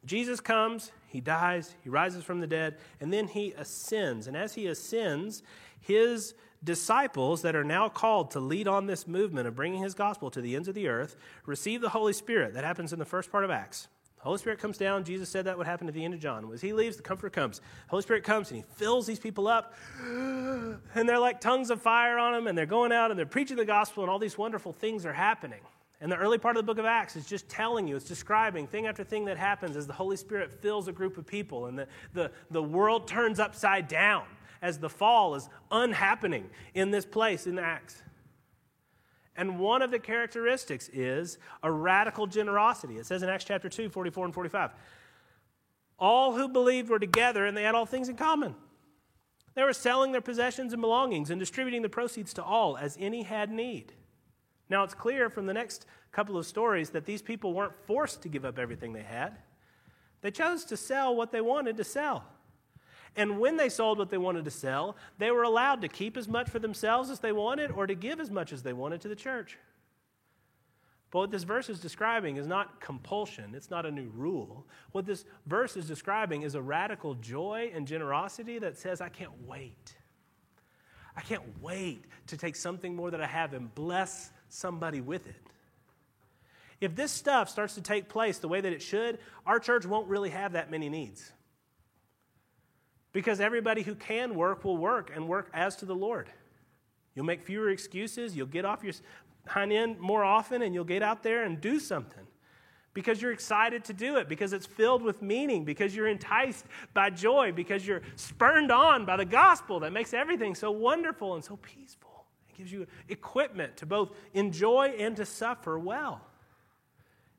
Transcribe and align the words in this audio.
Jesus 0.05 0.39
comes, 0.39 0.93
he 1.09 1.21
dies, 1.21 1.75
he 1.83 1.91
rises 1.91 2.23
from 2.23 2.39
the 2.39 2.47
dead, 2.47 2.77
and 3.01 3.13
then 3.13 3.27
he 3.27 3.53
ascends. 3.59 4.29
And 4.29 4.37
as 4.37 4.55
he 4.55 4.69
ascends, 4.69 5.43
his 5.81 6.35
disciples 6.63 7.43
that 7.43 7.57
are 7.57 7.65
now 7.65 7.89
called 7.89 8.31
to 8.31 8.39
lead 8.39 8.69
on 8.69 8.87
this 8.87 9.09
movement 9.09 9.49
of 9.49 9.57
bringing 9.57 9.83
his 9.83 9.95
gospel 9.95 10.31
to 10.31 10.41
the 10.41 10.55
ends 10.55 10.69
of 10.69 10.77
the 10.77 10.87
earth 10.87 11.17
receive 11.47 11.81
the 11.81 11.89
Holy 11.89 12.13
Spirit. 12.13 12.55
That 12.55 12.63
happens 12.63 12.93
in 12.93 13.01
the 13.01 13.05
first 13.05 13.33
part 13.33 13.43
of 13.43 13.51
Acts. 13.51 13.89
The 14.19 14.23
Holy 14.23 14.39
Spirit 14.39 14.61
comes 14.61 14.79
down. 14.79 15.03
Jesus 15.03 15.29
said 15.29 15.47
that 15.47 15.59
would 15.59 15.67
happen 15.67 15.89
at 15.89 15.95
the 15.95 16.05
end 16.05 16.15
of 16.15 16.21
John. 16.21 16.49
As 16.53 16.61
he 16.61 16.73
leaves, 16.73 16.97
the 16.97 17.03
Comforter 17.03 17.31
comes. 17.31 17.59
The 17.59 17.65
Holy 17.89 18.03
Spirit 18.03 18.23
comes 18.23 18.53
and 18.53 18.59
he 18.59 18.65
fills 18.77 19.05
these 19.05 19.19
people 19.19 19.49
up, 19.49 19.75
and 20.01 21.09
they're 21.09 21.19
like 21.19 21.41
tongues 21.41 21.71
of 21.71 21.83
fire 21.83 22.19
on 22.19 22.35
them, 22.35 22.47
and 22.47 22.57
they're 22.57 22.67
going 22.67 22.93
out 22.93 23.11
and 23.11 23.19
they're 23.19 23.27
preaching 23.27 23.57
the 23.57 23.65
gospel, 23.65 24.05
and 24.05 24.11
all 24.11 24.21
these 24.21 24.39
wonderful 24.39 24.73
things 24.73 25.05
are 25.05 25.13
happening. 25.13 25.61
And 26.01 26.13
the 26.13 26.17
early 26.17 26.39
part 26.39 26.57
of 26.57 26.65
the 26.65 26.67
book 26.67 26.79
of 26.79 26.85
Acts 26.85 27.17
is 27.17 27.27
just 27.27 27.49
telling 27.49 27.89
you, 27.89 27.97
it's 27.97 28.05
describing 28.05 28.69
thing 28.69 28.87
after 28.87 29.03
thing 29.03 29.25
that 29.25 29.37
happens 29.37 29.77
as 29.77 29.87
the 29.87 29.93
Holy 29.93 30.17
Spirit 30.17 30.53
fills 30.63 30.87
a 30.87 30.93
group 30.93 31.19
of 31.19 31.27
people 31.27 31.67
and 31.67 31.79
the, 31.79 31.89
the, 32.13 32.31
the 32.51 32.63
world 32.63 33.09
turns 33.09 33.41
upside 33.41 33.89
down 33.89 34.25
as 34.63 34.79
the 34.79 34.89
fall 34.89 35.35
is 35.35 35.49
unhappening 35.71 36.49
in 36.75 36.91
this 36.91 37.05
place 37.05 37.47
in 37.47 37.59
Acts. 37.59 38.03
And 39.37 39.59
one 39.59 39.83
of 39.83 39.91
the 39.91 39.99
characteristics 39.99 40.89
is 40.93 41.39
a 41.63 41.71
radical 41.71 42.27
generosity. 42.27 42.97
It 42.97 43.07
says 43.07 43.23
in 43.23 43.29
Acts 43.29 43.45
chapter 43.45 43.69
2, 43.69 43.89
44 43.89 44.25
and 44.25 44.35
45. 44.35 44.73
All 45.99 46.35
who 46.35 46.49
believed 46.49 46.91
were 46.91 46.99
together 46.99 47.45
and 47.47 47.57
they 47.57 47.63
had 47.63 47.75
all 47.75 47.87
things 47.87 48.09
in 48.09 48.17
common. 48.17 48.55
They 49.55 49.65
were 49.65 49.73
selling 49.73 50.13
their 50.13 50.21
possessions 50.21 50.73
and 50.73 50.81
belongings 50.81 51.31
and 51.31 51.41
distributing 51.41 51.83
the 51.83 51.89
proceeds 51.89 52.33
to 52.35 52.45
all 52.45 52.77
as 52.77 52.97
any 53.01 53.25
had 53.25 53.51
need. 53.51 53.93
Now, 54.71 54.85
it's 54.85 54.95
clear 54.95 55.31
from 55.31 55.47
the 55.47 55.55
next 55.55 55.87
couple 56.13 56.37
of 56.37 56.47
stories 56.47 56.91
that 56.91 57.07
these 57.07 57.23
people 57.23 57.55
weren't 57.55 57.75
forced 57.87 58.23
to 58.23 58.29
give 58.29 58.45
up 58.45 58.59
everything 58.59 58.93
they 58.93 59.03
had. 59.03 59.39
They 60.21 60.31
chose 60.31 60.65
to 60.67 60.77
sell 60.77 61.15
what 61.15 61.33
they 61.33 61.41
wanted 61.41 61.77
to 61.77 61.85
sell. 61.85 62.25
And 63.17 63.41
when 63.41 63.57
they 63.57 63.69
sold 63.69 63.99
what 63.99 64.11
they 64.11 64.19
wanted 64.19 64.45
to 64.45 64.51
sell, 64.51 64.97
they 65.19 65.31
were 65.31 65.43
allowed 65.43 65.81
to 65.83 65.89
keep 65.89 66.17
as 66.17 66.29
much 66.29 66.51
for 66.51 66.59
themselves 66.59 67.11
as 67.11 67.21
they 67.21 67.33
wanted 67.33 67.71
or 67.71 67.87
to 67.87 67.95
give 67.95 68.21
as 68.21 68.31
much 68.31 68.53
as 68.53 68.63
they 68.63 68.73
wanted 68.73 69.01
to 69.03 69.09
the 69.09 69.17
church. 69.17 69.59
But 71.11 71.21
what 71.21 71.31
this 71.31 71.45
verse 71.45 71.71
is 71.71 71.81
describing 71.81 72.37
is 72.37 72.47
not 72.47 72.81
compulsion, 72.81 73.55
it's 73.55 73.71
not 73.71 73.87
a 73.87 73.91
new 73.91 74.11
rule. 74.15 74.67
What 74.93 75.07
this 75.07 75.25
verse 75.47 75.77
is 75.77 75.87
describing 75.87 76.43
is 76.43 76.55
a 76.55 76.61
radical 76.61 77.15
joy 77.15 77.73
and 77.75 77.87
generosity 77.87 78.59
that 78.59 78.77
says, 78.77 79.01
I 79.01 79.09
can't 79.09 79.33
wait. 79.47 79.97
I 81.17 81.23
can't 81.23 81.63
wait 81.63 82.05
to 82.27 82.37
take 82.37 82.55
something 82.55 82.95
more 82.95 83.11
that 83.11 83.23
I 83.23 83.27
have 83.27 83.55
and 83.55 83.75
bless 83.75 84.31
somebody 84.49 85.01
with 85.01 85.27
it. 85.27 85.37
If 86.81 86.95
this 86.95 87.11
stuff 87.11 87.49
starts 87.49 87.75
to 87.75 87.81
take 87.81 88.09
place 88.09 88.39
the 88.39 88.49
way 88.49 88.61
that 88.61 88.73
it 88.73 88.83
should, 88.83 89.19
our 89.47 89.59
church 89.59 89.85
won't 89.85 90.09
really 90.09 90.31
have 90.31 90.53
that 90.53 90.71
many 90.71 90.89
needs. 90.89 91.33
Because 93.13 93.41
everybody 93.41 93.83
who 93.83 93.95
can 93.95 94.35
work 94.35 94.65
will 94.65 94.77
work 94.77 95.11
and 95.15 95.29
work 95.29 95.51
as 95.53 95.77
to 95.77 95.87
the 95.87 95.95
Lord. 95.95 96.29
You'll 97.15 97.25
make 97.25 97.43
fewer 97.43 97.71
excuses, 97.71 98.37
you'll 98.37 98.47
get 98.47 98.65
off 98.65 98.85
your 98.85 98.93
hind 99.49 99.73
end 99.73 99.99
more 99.99 100.23
often, 100.23 100.63
and 100.63 100.73
you'll 100.73 100.85
get 100.85 101.03
out 101.03 101.23
there 101.23 101.43
and 101.45 101.61
do 101.61 101.81
something. 101.81 102.25
Because 102.95 103.21
you're 103.21 103.33
excited 103.33 103.85
to 103.85 103.93
do 103.93 104.17
it, 104.17 104.29
because 104.29 104.53
it's 104.53 104.67
filled 104.67 105.03
with 105.03 105.21
meaning, 105.21 105.65
because 105.65 105.97
you're 105.97 106.09
enticed 106.09 106.65
by 106.95 107.11
joy, 107.11 107.53
because 107.53 107.87
you're 107.87 108.03
spurned 108.17 108.71
on 108.71 109.05
by 109.05 109.17
the 109.17 109.25
gospel 109.25 109.81
that 109.81 109.93
makes 109.93 110.15
everything 110.15 110.55
so 110.55 110.71
wonderful 110.71 111.35
and 111.35 111.45
so 111.45 111.57
peaceful. 111.57 112.08
Gives 112.59 112.73
you 112.73 112.89
equipment 113.09 113.77
to 113.77 113.87
both 113.87 114.11
enjoy 114.35 114.97
and 114.99 115.17
to 115.17 115.25
suffer 115.25 115.79
well. 115.79 116.21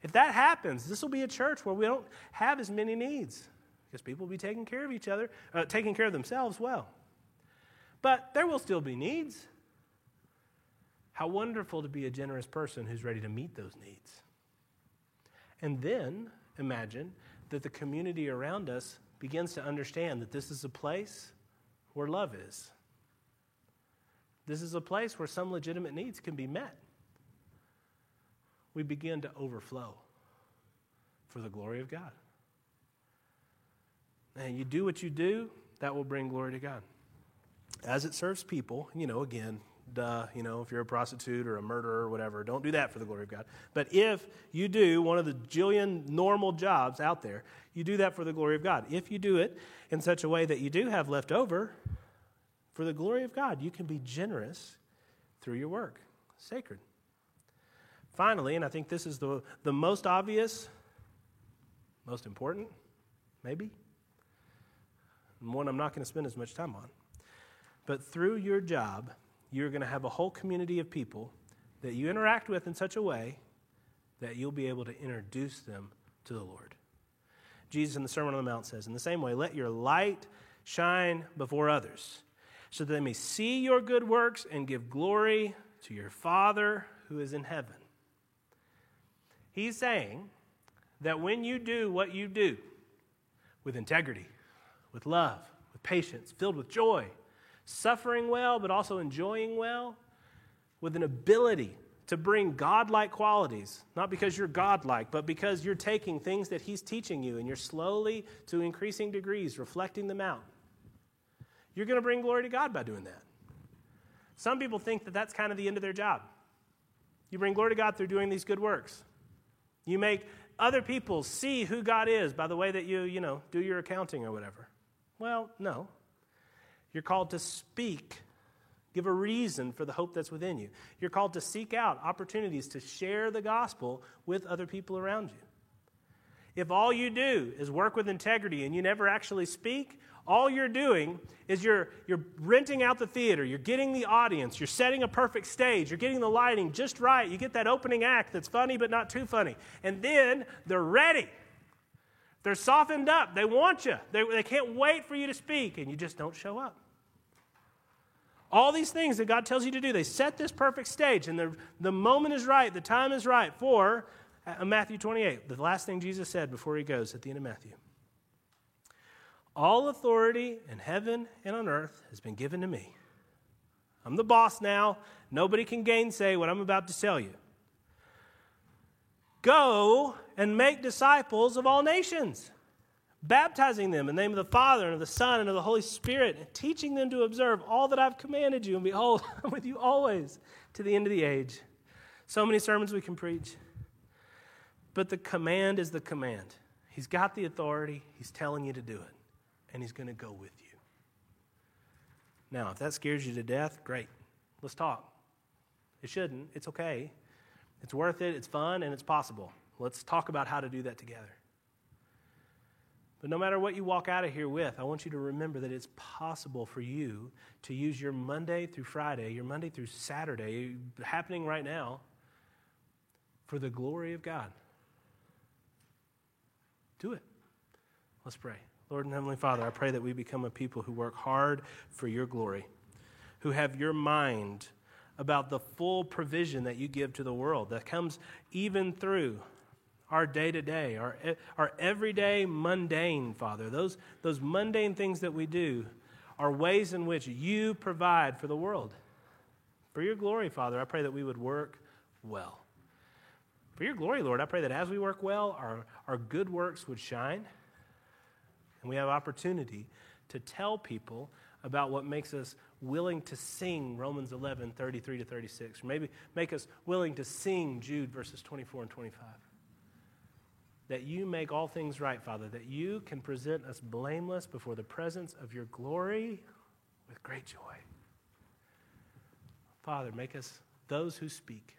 If 0.01 0.13
that 0.13 0.34
happens, 0.34 0.86
this 0.88 1.01
will 1.01 1.10
be 1.10 1.23
a 1.23 1.27
church 1.27 1.65
where 1.65 1.75
we 1.75 1.86
don't 1.86 2.05
have 2.32 2.58
as 2.60 2.69
many 2.69 2.95
needs 2.95 3.49
because 3.86 4.01
people 4.01 4.25
will 4.25 4.32
be 4.32 4.38
taking 4.38 4.63
care 4.63 4.86
of 4.86 4.93
each 4.93 5.10
other, 5.10 5.29
uh, 5.53 5.65
taking 5.65 5.93
care 5.93 6.05
of 6.05 6.13
themselves 6.13 6.58
well. 6.58 6.88
But 8.01 8.34
there 8.34 8.47
will 8.47 8.60
still 8.60 8.79
be 8.79 8.95
needs. 8.95 9.45
How 11.12 11.27
wonderful 11.27 11.82
to 11.82 11.89
be 11.89 12.05
a 12.05 12.10
generous 12.10 12.47
person 12.47 12.86
who's 12.86 13.03
ready 13.03 13.19
to 13.19 13.27
meet 13.27 13.55
those 13.55 13.73
needs. 13.84 14.21
And 15.62 15.82
then 15.82 16.29
imagine 16.58 17.12
that 17.49 17.62
the 17.62 17.69
community 17.69 18.29
around 18.29 18.69
us 18.69 18.99
begins 19.19 19.53
to 19.55 19.63
understand 19.65 20.21
that 20.21 20.32
this 20.32 20.49
is 20.49 20.63
a 20.63 20.69
place 20.69 21.34
where 21.93 22.08
love 22.08 22.34
is. 22.36 22.71
This 24.49 24.63
is 24.63 24.73
a 24.73 24.81
place 24.81 25.19
where 25.19 25.27
some 25.27 25.51
legitimate 25.51 25.93
needs 25.93 26.19
can 26.19 26.33
be 26.33 26.47
met. 26.47 26.75
We 28.73 28.81
begin 28.81 29.21
to 29.21 29.29
overflow 29.39 29.93
for 31.27 31.38
the 31.38 31.49
glory 31.49 31.81
of 31.81 31.88
God. 31.88 32.09
And 34.35 34.57
you 34.57 34.65
do 34.65 34.83
what 34.83 35.03
you 35.03 35.12
do, 35.12 35.51
that 35.81 35.93
will 35.93 36.03
bring 36.03 36.29
glory 36.29 36.53
to 36.53 36.59
God. 36.59 36.81
As 37.85 38.05
it 38.05 38.15
serves 38.15 38.41
people, 38.41 38.89
you 38.95 39.05
know, 39.05 39.21
again, 39.21 39.59
duh, 39.93 40.25
you 40.33 40.41
know, 40.41 40.63
if 40.63 40.71
you're 40.71 40.81
a 40.81 40.85
prostitute 40.85 41.45
or 41.45 41.57
a 41.57 41.62
murderer 41.62 42.01
or 42.01 42.09
whatever, 42.09 42.43
don't 42.43 42.63
do 42.63 42.71
that 42.71 42.91
for 42.91 42.97
the 42.97 43.05
glory 43.05 43.23
of 43.23 43.29
God. 43.29 43.45
But 43.75 43.93
if 43.93 44.25
you 44.51 44.67
do 44.67 45.03
one 45.03 45.19
of 45.19 45.25
the 45.25 45.33
jillion 45.33 46.09
normal 46.09 46.53
jobs 46.53 46.99
out 46.99 47.21
there, 47.21 47.43
you 47.75 47.83
do 47.83 47.97
that 47.97 48.15
for 48.15 48.23
the 48.23 48.33
glory 48.33 48.55
of 48.55 48.63
God. 48.63 48.88
If 48.89 49.12
you 49.12 49.19
do 49.19 49.38
it 49.38 49.55
in 49.91 50.01
such 50.01 50.23
a 50.23 50.29
way 50.29 50.47
that 50.47 50.59
you 50.59 50.71
do 50.71 50.88
have 50.88 51.07
left 51.07 51.31
over 51.31 51.71
for 52.79 52.85
the 52.85 52.93
glory 52.93 53.25
of 53.25 53.35
God, 53.35 53.61
you 53.61 53.71
can 53.71 53.85
be 53.85 53.99
generous 54.05 54.77
through 55.41 55.55
your 55.55 55.67
work. 55.67 55.99
Sacred. 56.37 56.79
Finally, 58.13 58.55
and 58.55 58.63
I 58.63 58.69
think 58.69 58.87
this 58.87 59.05
is 59.05 59.19
the, 59.19 59.43
the 59.63 59.73
most 59.73 60.07
obvious, 60.07 60.69
most 62.05 62.25
important, 62.25 62.69
maybe, 63.43 63.69
and 65.41 65.53
one 65.53 65.67
I'm 65.67 65.75
not 65.75 65.93
going 65.93 66.03
to 66.03 66.07
spend 66.07 66.25
as 66.25 66.37
much 66.37 66.53
time 66.53 66.73
on. 66.73 66.85
But 67.85 68.01
through 68.01 68.37
your 68.37 68.61
job, 68.61 69.11
you're 69.51 69.69
going 69.69 69.81
to 69.81 69.85
have 69.85 70.05
a 70.05 70.09
whole 70.09 70.31
community 70.31 70.79
of 70.79 70.89
people 70.89 71.33
that 71.81 71.95
you 71.95 72.09
interact 72.09 72.47
with 72.47 72.65
in 72.65 72.73
such 72.73 72.95
a 72.95 73.01
way 73.01 73.39
that 74.21 74.37
you'll 74.37 74.53
be 74.53 74.67
able 74.67 74.85
to 74.85 74.97
introduce 75.01 75.59
them 75.59 75.89
to 76.23 76.33
the 76.33 76.43
Lord. 76.43 76.75
Jesus 77.69 77.97
in 77.97 78.03
the 78.03 78.07
Sermon 78.07 78.35
on 78.35 78.45
the 78.45 78.49
Mount 78.49 78.65
says, 78.65 78.87
In 78.87 78.93
the 78.93 78.99
same 79.01 79.21
way, 79.21 79.33
let 79.33 79.53
your 79.53 79.69
light 79.69 80.27
shine 80.63 81.25
before 81.35 81.69
others, 81.69 82.19
so 82.69 82.84
that 82.84 82.93
they 82.93 82.99
may 82.99 83.13
see 83.13 83.60
your 83.60 83.82
good 83.82 84.08
works 84.08 84.45
and 84.51 84.67
give 84.67 84.89
glory 84.89 85.55
to 85.82 85.93
your 85.93 86.10
Father 86.10 86.86
who 87.08 87.19
is 87.19 87.34
in 87.34 87.43
heaven. 87.43 87.75
He's 89.51 89.77
saying 89.77 90.29
that 91.01 91.19
when 91.19 91.43
you 91.43 91.60
do 91.60 91.91
what 91.91 92.13
you 92.13 92.27
do 92.27 92.58
with 93.63 93.75
integrity, 93.75 94.27
with 94.93 95.05
love, 95.05 95.39
with 95.73 95.82
patience, 95.84 96.32
filled 96.32 96.55
with 96.55 96.69
joy, 96.69 97.05
suffering 97.65 98.29
well, 98.29 98.60
but 98.60 98.71
also 98.71 98.99
enjoying 98.99 99.58
well, 99.58 99.95
with 100.82 100.95
an 100.95 101.03
ability 101.03 101.75
to 102.08 102.17
bring 102.17 102.53
godlike 102.53 103.12
qualities, 103.12 103.84
not 103.95 104.10
because 104.10 104.38
you're 104.38 104.47
godlike, 104.47 105.12
but 105.12 105.25
because 105.25 105.63
you're 105.63 105.75
taking 105.75 106.19
things 106.19 106.49
that 106.49 106.62
He's 106.62 106.82
teaching 106.82 107.21
you 107.21 107.38
and 107.38 107.45
you're 107.45 107.55
slowly, 107.55 108.25
to 108.47 108.62
increasing 108.62 109.12
degrees, 109.12 109.60
reflecting 109.60 110.08
them 110.08 110.21
out. 110.21 110.43
You're 111.75 111.86
going 111.86 111.97
to 111.97 112.01
bring 112.01 112.21
glory 112.21 112.43
to 112.43 112.49
God 112.49 112.73
by 112.73 112.84
doing 112.84 113.03
that. 113.05 113.21
Some 114.36 114.60
people 114.60 114.79
think 114.79 115.05
that 115.05 115.13
that's 115.13 115.34
kind 115.34 115.51
of 115.51 115.58
the 115.58 115.67
end 115.67 115.77
of 115.77 115.82
their 115.82 115.93
job. 115.93 116.21
You 117.29 117.39
bring 117.39 117.53
glory 117.53 117.71
to 117.71 117.75
God 117.75 117.95
through 117.95 118.08
doing 118.08 118.29
these 118.29 118.43
good 118.43 118.60
works. 118.60 119.03
You 119.86 119.99
make 119.99 120.25
other 120.58 120.82
people 120.82 121.23
see 121.23 121.63
who 121.63 121.84
God 121.84 122.08
is 122.10 122.34
by 122.34 122.47
the 122.47 122.55
way 122.55 122.71
that 122.71 122.86
you, 122.86 123.01
you 123.01 123.21
know, 123.21 123.41
do 123.51 123.62
your 123.62 123.79
accounting 123.79 124.25
or 124.25 124.32
whatever. 124.32 124.67
Well, 125.17 125.49
no. 125.60 125.88
You're 126.93 127.03
called 127.03 127.32
to 127.32 127.39
speak, 127.39 128.15
give 128.93 129.05
a 129.05 129.12
reason 129.12 129.73
for 129.73 129.86
the 129.86 129.93
hope 129.93 130.13
that's 130.13 130.32
within 130.32 130.58
you. 130.58 130.69
You're 130.99 131.12
called 131.12 131.34
to 131.34 131.41
seek 131.41 131.73
out 131.73 131.99
opportunities 132.03 132.69
to 132.69 132.79
share 132.79 133.32
the 133.32 133.41
gospel 133.41 134.03
with 134.25 134.45
other 134.45 134.65
people 134.65 134.97
around 134.97 135.29
you. 135.29 135.38
If 136.55 136.71
all 136.71 136.91
you 136.91 137.10
do 137.10 137.53
is 137.58 137.69
work 137.69 137.95
with 137.95 138.10
integrity 138.10 138.65
and 138.65 138.75
you 138.75 138.82
never 138.82 139.08
actually 139.08 139.45
speak, 139.45 139.99
all 140.29 140.49
you're 140.49 140.69
doing 140.69 141.19
is 141.47 141.63
you're, 141.63 141.89
you're 142.05 142.23
renting 142.39 142.83
out 142.83 142.99
the 142.99 143.07
theater, 143.07 143.43
you're 143.43 143.57
getting 143.57 143.91
the 143.91 144.05
audience, 144.05 144.59
you're 144.59 144.67
setting 144.67 145.01
a 145.01 145.07
perfect 145.07 145.47
stage, 145.47 145.89
you're 145.89 145.97
getting 145.97 146.19
the 146.19 146.29
lighting 146.29 146.71
just 146.71 146.99
right. 146.99 147.27
You 147.27 147.37
get 147.37 147.53
that 147.53 147.65
opening 147.65 148.03
act 148.03 148.31
that's 148.31 148.47
funny 148.47 148.77
but 148.77 148.91
not 148.91 149.09
too 149.09 149.25
funny. 149.25 149.57
And 149.83 150.01
then 150.03 150.45
they're 150.67 150.83
ready. 150.83 151.27
They're 152.43 152.53
softened 152.53 153.09
up. 153.09 153.33
They 153.33 153.43
want 153.43 153.85
you. 153.85 153.95
They, 154.11 154.23
they 154.23 154.43
can't 154.43 154.75
wait 154.75 155.03
for 155.05 155.15
you 155.15 155.27
to 155.27 155.33
speak, 155.33 155.79
and 155.79 155.89
you 155.89 155.97
just 155.97 156.17
don't 156.17 156.35
show 156.35 156.59
up. 156.59 156.77
All 158.51 158.71
these 158.71 158.91
things 158.91 159.17
that 159.17 159.25
God 159.25 159.45
tells 159.45 159.65
you 159.65 159.71
to 159.71 159.81
do, 159.81 159.91
they 159.91 160.03
set 160.03 160.37
this 160.37 160.51
perfect 160.51 160.87
stage, 160.87 161.27
and 161.27 161.37
the, 161.37 161.55
the 161.81 161.91
moment 161.91 162.35
is 162.35 162.45
right, 162.45 162.73
the 162.73 162.81
time 162.81 163.11
is 163.11 163.25
right 163.25 163.53
for 163.55 164.05
uh, 164.47 164.63
Matthew 164.63 164.97
28, 164.97 165.49
the 165.49 165.61
last 165.61 165.85
thing 165.85 165.99
Jesus 165.99 166.29
said 166.29 166.49
before 166.49 166.77
he 166.77 166.83
goes 166.83 167.13
at 167.13 167.21
the 167.21 167.29
end 167.29 167.37
of 167.37 167.43
Matthew. 167.43 167.73
All 169.60 169.89
authority 169.89 170.60
in 170.72 170.80
heaven 170.80 171.28
and 171.43 171.54
on 171.54 171.67
earth 171.67 172.02
has 172.12 172.22
been 172.22 172.36
given 172.36 172.62
to 172.62 172.67
me. 172.67 172.95
I'm 174.06 174.15
the 174.15 174.24
boss 174.24 174.62
now. 174.62 175.00
Nobody 175.32 175.65
can 175.65 175.84
gainsay 175.84 176.38
what 176.38 176.48
I'm 176.48 176.62
about 176.62 176.88
to 176.88 176.98
tell 176.98 177.19
you. 177.19 177.34
Go 179.41 180.15
and 180.38 180.56
make 180.56 180.82
disciples 180.82 181.58
of 181.58 181.67
all 181.67 181.84
nations, 181.84 182.52
baptizing 183.22 183.91
them 183.91 184.08
in 184.08 184.15
the 184.15 184.22
name 184.22 184.32
of 184.32 184.38
the 184.38 184.50
Father 184.50 184.86
and 184.86 184.93
of 184.93 185.02
the 185.02 185.06
Son 185.06 185.41
and 185.41 185.50
of 185.50 185.56
the 185.56 185.62
Holy 185.62 185.82
Spirit, 185.82 186.38
and 186.38 186.54
teaching 186.54 186.95
them 186.95 187.10
to 187.10 187.24
observe 187.24 187.62
all 187.67 187.89
that 187.89 188.00
I've 188.00 188.17
commanded 188.17 188.65
you. 188.65 188.76
And 188.76 188.84
behold, 188.86 189.24
I'm 189.43 189.52
with 189.52 189.65
you 189.65 189.78
always 189.78 190.39
to 190.76 190.84
the 190.84 190.95
end 190.95 191.06
of 191.06 191.12
the 191.12 191.24
age. 191.26 191.60
So 192.28 192.45
many 192.45 192.60
sermons 192.60 192.93
we 192.93 193.02
can 193.02 193.17
preach. 193.17 193.58
But 194.93 195.10
the 195.10 195.17
command 195.17 195.80
is 195.80 195.91
the 195.91 196.00
command. 196.00 196.56
He's 196.91 197.08
got 197.08 197.36
the 197.36 197.43
authority, 197.43 198.04
He's 198.13 198.32
telling 198.32 198.63
you 198.63 198.72
to 198.72 198.82
do 198.82 198.95
it, 198.95 199.18
and 199.73 199.82
He's 199.82 199.91
going 199.91 200.08
to 200.08 200.13
go 200.13 200.32
with 200.32 200.51
you. 200.60 200.77
Now, 202.51 202.71
if 202.71 202.79
that 202.79 202.93
scares 202.93 203.25
you 203.27 203.34
to 203.36 203.43
death, 203.43 203.84
great. 203.84 204.08
Let's 204.62 204.75
talk. 204.75 205.13
It 206.01 206.10
shouldn't. 206.10 206.49
It's 206.53 206.67
okay. 206.67 207.12
It's 207.82 207.93
worth 207.93 208.21
it, 208.21 208.36
it's 208.36 208.47
fun, 208.47 208.84
and 208.84 208.93
it's 208.93 209.03
possible. 209.03 209.51
Let's 209.77 210.03
talk 210.03 210.29
about 210.29 210.47
how 210.47 210.60
to 210.60 210.69
do 210.69 210.82
that 210.84 210.97
together. 210.97 211.29
But 213.21 213.29
no 213.29 213.38
matter 213.38 213.60
what 213.60 213.75
you 213.75 213.84
walk 213.84 214.08
out 214.08 214.23
of 214.23 214.34
here 214.34 214.47
with, 214.47 214.75
I 214.79 214.84
want 214.84 215.03
you 215.03 215.12
to 215.12 215.17
remember 215.17 215.60
that 215.60 215.71
it's 215.71 215.89
possible 215.95 216.65
for 216.65 216.79
you 216.79 217.32
to 217.63 217.73
use 217.73 217.99
your 217.99 218.13
Monday 218.13 218.65
through 218.65 218.86
Friday, 218.86 219.34
your 219.34 219.43
Monday 219.43 219.69
through 219.69 219.88
Saturday, 219.88 220.75
happening 221.03 221.45
right 221.45 221.63
now, 221.63 221.99
for 223.47 223.60
the 223.60 223.69
glory 223.69 224.13
of 224.13 224.21
God. 224.21 224.51
Do 226.99 227.13
it. 227.13 227.21
Let's 228.23 228.38
pray. 228.38 228.55
Lord 228.91 229.06
and 229.06 229.13
Heavenly 229.13 229.36
Father, 229.36 229.62
I 229.62 229.69
pray 229.69 229.91
that 229.91 230.02
we 230.02 230.13
become 230.13 230.45
a 230.45 230.49
people 230.49 230.82
who 230.82 230.91
work 230.91 231.13
hard 231.13 231.62
for 231.91 232.08
your 232.08 232.25
glory, 232.25 232.65
who 233.41 233.52
have 233.52 233.80
your 233.80 233.93
mind 233.93 234.67
about 235.19 235.52
the 235.52 235.60
full 235.60 236.04
provision 236.04 236.63
that 236.63 236.78
you 236.78 236.88
give 236.88 237.13
to 237.13 237.23
the 237.23 237.32
world 237.32 237.69
that 237.69 237.86
comes 237.86 238.17
even 238.52 238.91
through 238.91 239.39
our 240.10 240.25
day 240.25 240.52
to 240.52 240.63
day, 240.63 240.97
our, 240.97 241.71
everyday 241.78 242.47
mundane, 242.47 243.36
Father. 243.36 243.69
Those, 243.69 243.99
those 244.23 244.41
mundane 244.41 244.95
things 244.95 245.19
that 245.19 245.36
we 245.36 245.45
do 245.45 245.86
are 246.39 246.52
ways 246.52 246.93
in 246.93 247.06
which 247.06 247.28
you 247.28 247.75
provide 247.75 248.39
for 248.39 248.47
the 248.47 248.58
world. 248.58 248.91
For 249.93 250.02
your 250.02 250.15
glory, 250.15 250.49
Father, 250.49 250.82
I 250.82 250.86
pray 250.86 251.04
that 251.04 251.13
we 251.13 251.23
would 251.23 251.38
work 251.38 251.78
well. 252.23 252.63
For 253.75 253.84
your 253.84 253.93
glory, 253.93 254.23
Lord, 254.23 254.41
I 254.41 254.45
pray 254.45 254.62
that 254.62 254.71
as 254.71 254.89
we 254.89 254.97
work 254.97 255.21
well, 255.21 255.56
our, 255.60 255.86
our 256.08 256.17
good 256.17 256.49
works 256.49 256.88
would 256.88 256.99
shine, 256.99 257.45
and 258.81 258.89
we 258.89 258.95
have 258.95 259.09
opportunity 259.09 259.87
to 260.29 260.39
tell 260.39 260.77
people 260.77 261.29
about 261.63 261.91
what 261.91 262.05
makes 262.05 262.33
us 262.33 262.55
willing 262.81 263.21
to 263.23 263.35
sing 263.35 263.97
Romans 263.97 264.31
11, 264.31 264.71
33 264.71 265.17
to 265.17 265.25
36, 265.25 265.83
or 265.83 265.87
maybe 265.87 266.09
make 266.35 266.53
us 266.53 266.67
willing 266.85 267.15
to 267.15 267.25
sing 267.25 267.81
Jude 267.81 268.11
verses 268.11 268.41
24 268.41 268.83
and 268.83 268.91
25. 268.91 269.21
That 270.87 271.03
you 271.03 271.25
make 271.25 271.51
all 271.51 271.67
things 271.67 271.99
right, 271.99 272.21
Father, 272.23 272.47
that 272.49 272.65
you 272.65 273.01
can 273.05 273.19
present 273.19 273.65
us 273.65 273.79
blameless 273.79 274.47
before 274.47 274.75
the 274.75 274.83
presence 274.83 275.35
of 275.41 275.53
your 275.53 275.65
glory 275.65 276.41
with 277.07 277.21
great 277.21 277.45
joy. 277.45 277.57
Father, 279.81 280.11
make 280.11 280.35
us 280.35 280.59
those 280.87 281.17
who 281.17 281.29
speak. 281.29 281.75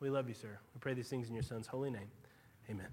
We 0.00 0.10
love 0.10 0.28
you, 0.28 0.34
sir. 0.34 0.58
We 0.74 0.80
pray 0.80 0.94
these 0.94 1.08
things 1.08 1.28
in 1.28 1.34
your 1.34 1.42
Son's 1.42 1.66
holy 1.66 1.90
name. 1.90 2.10
Amen. 2.70 2.88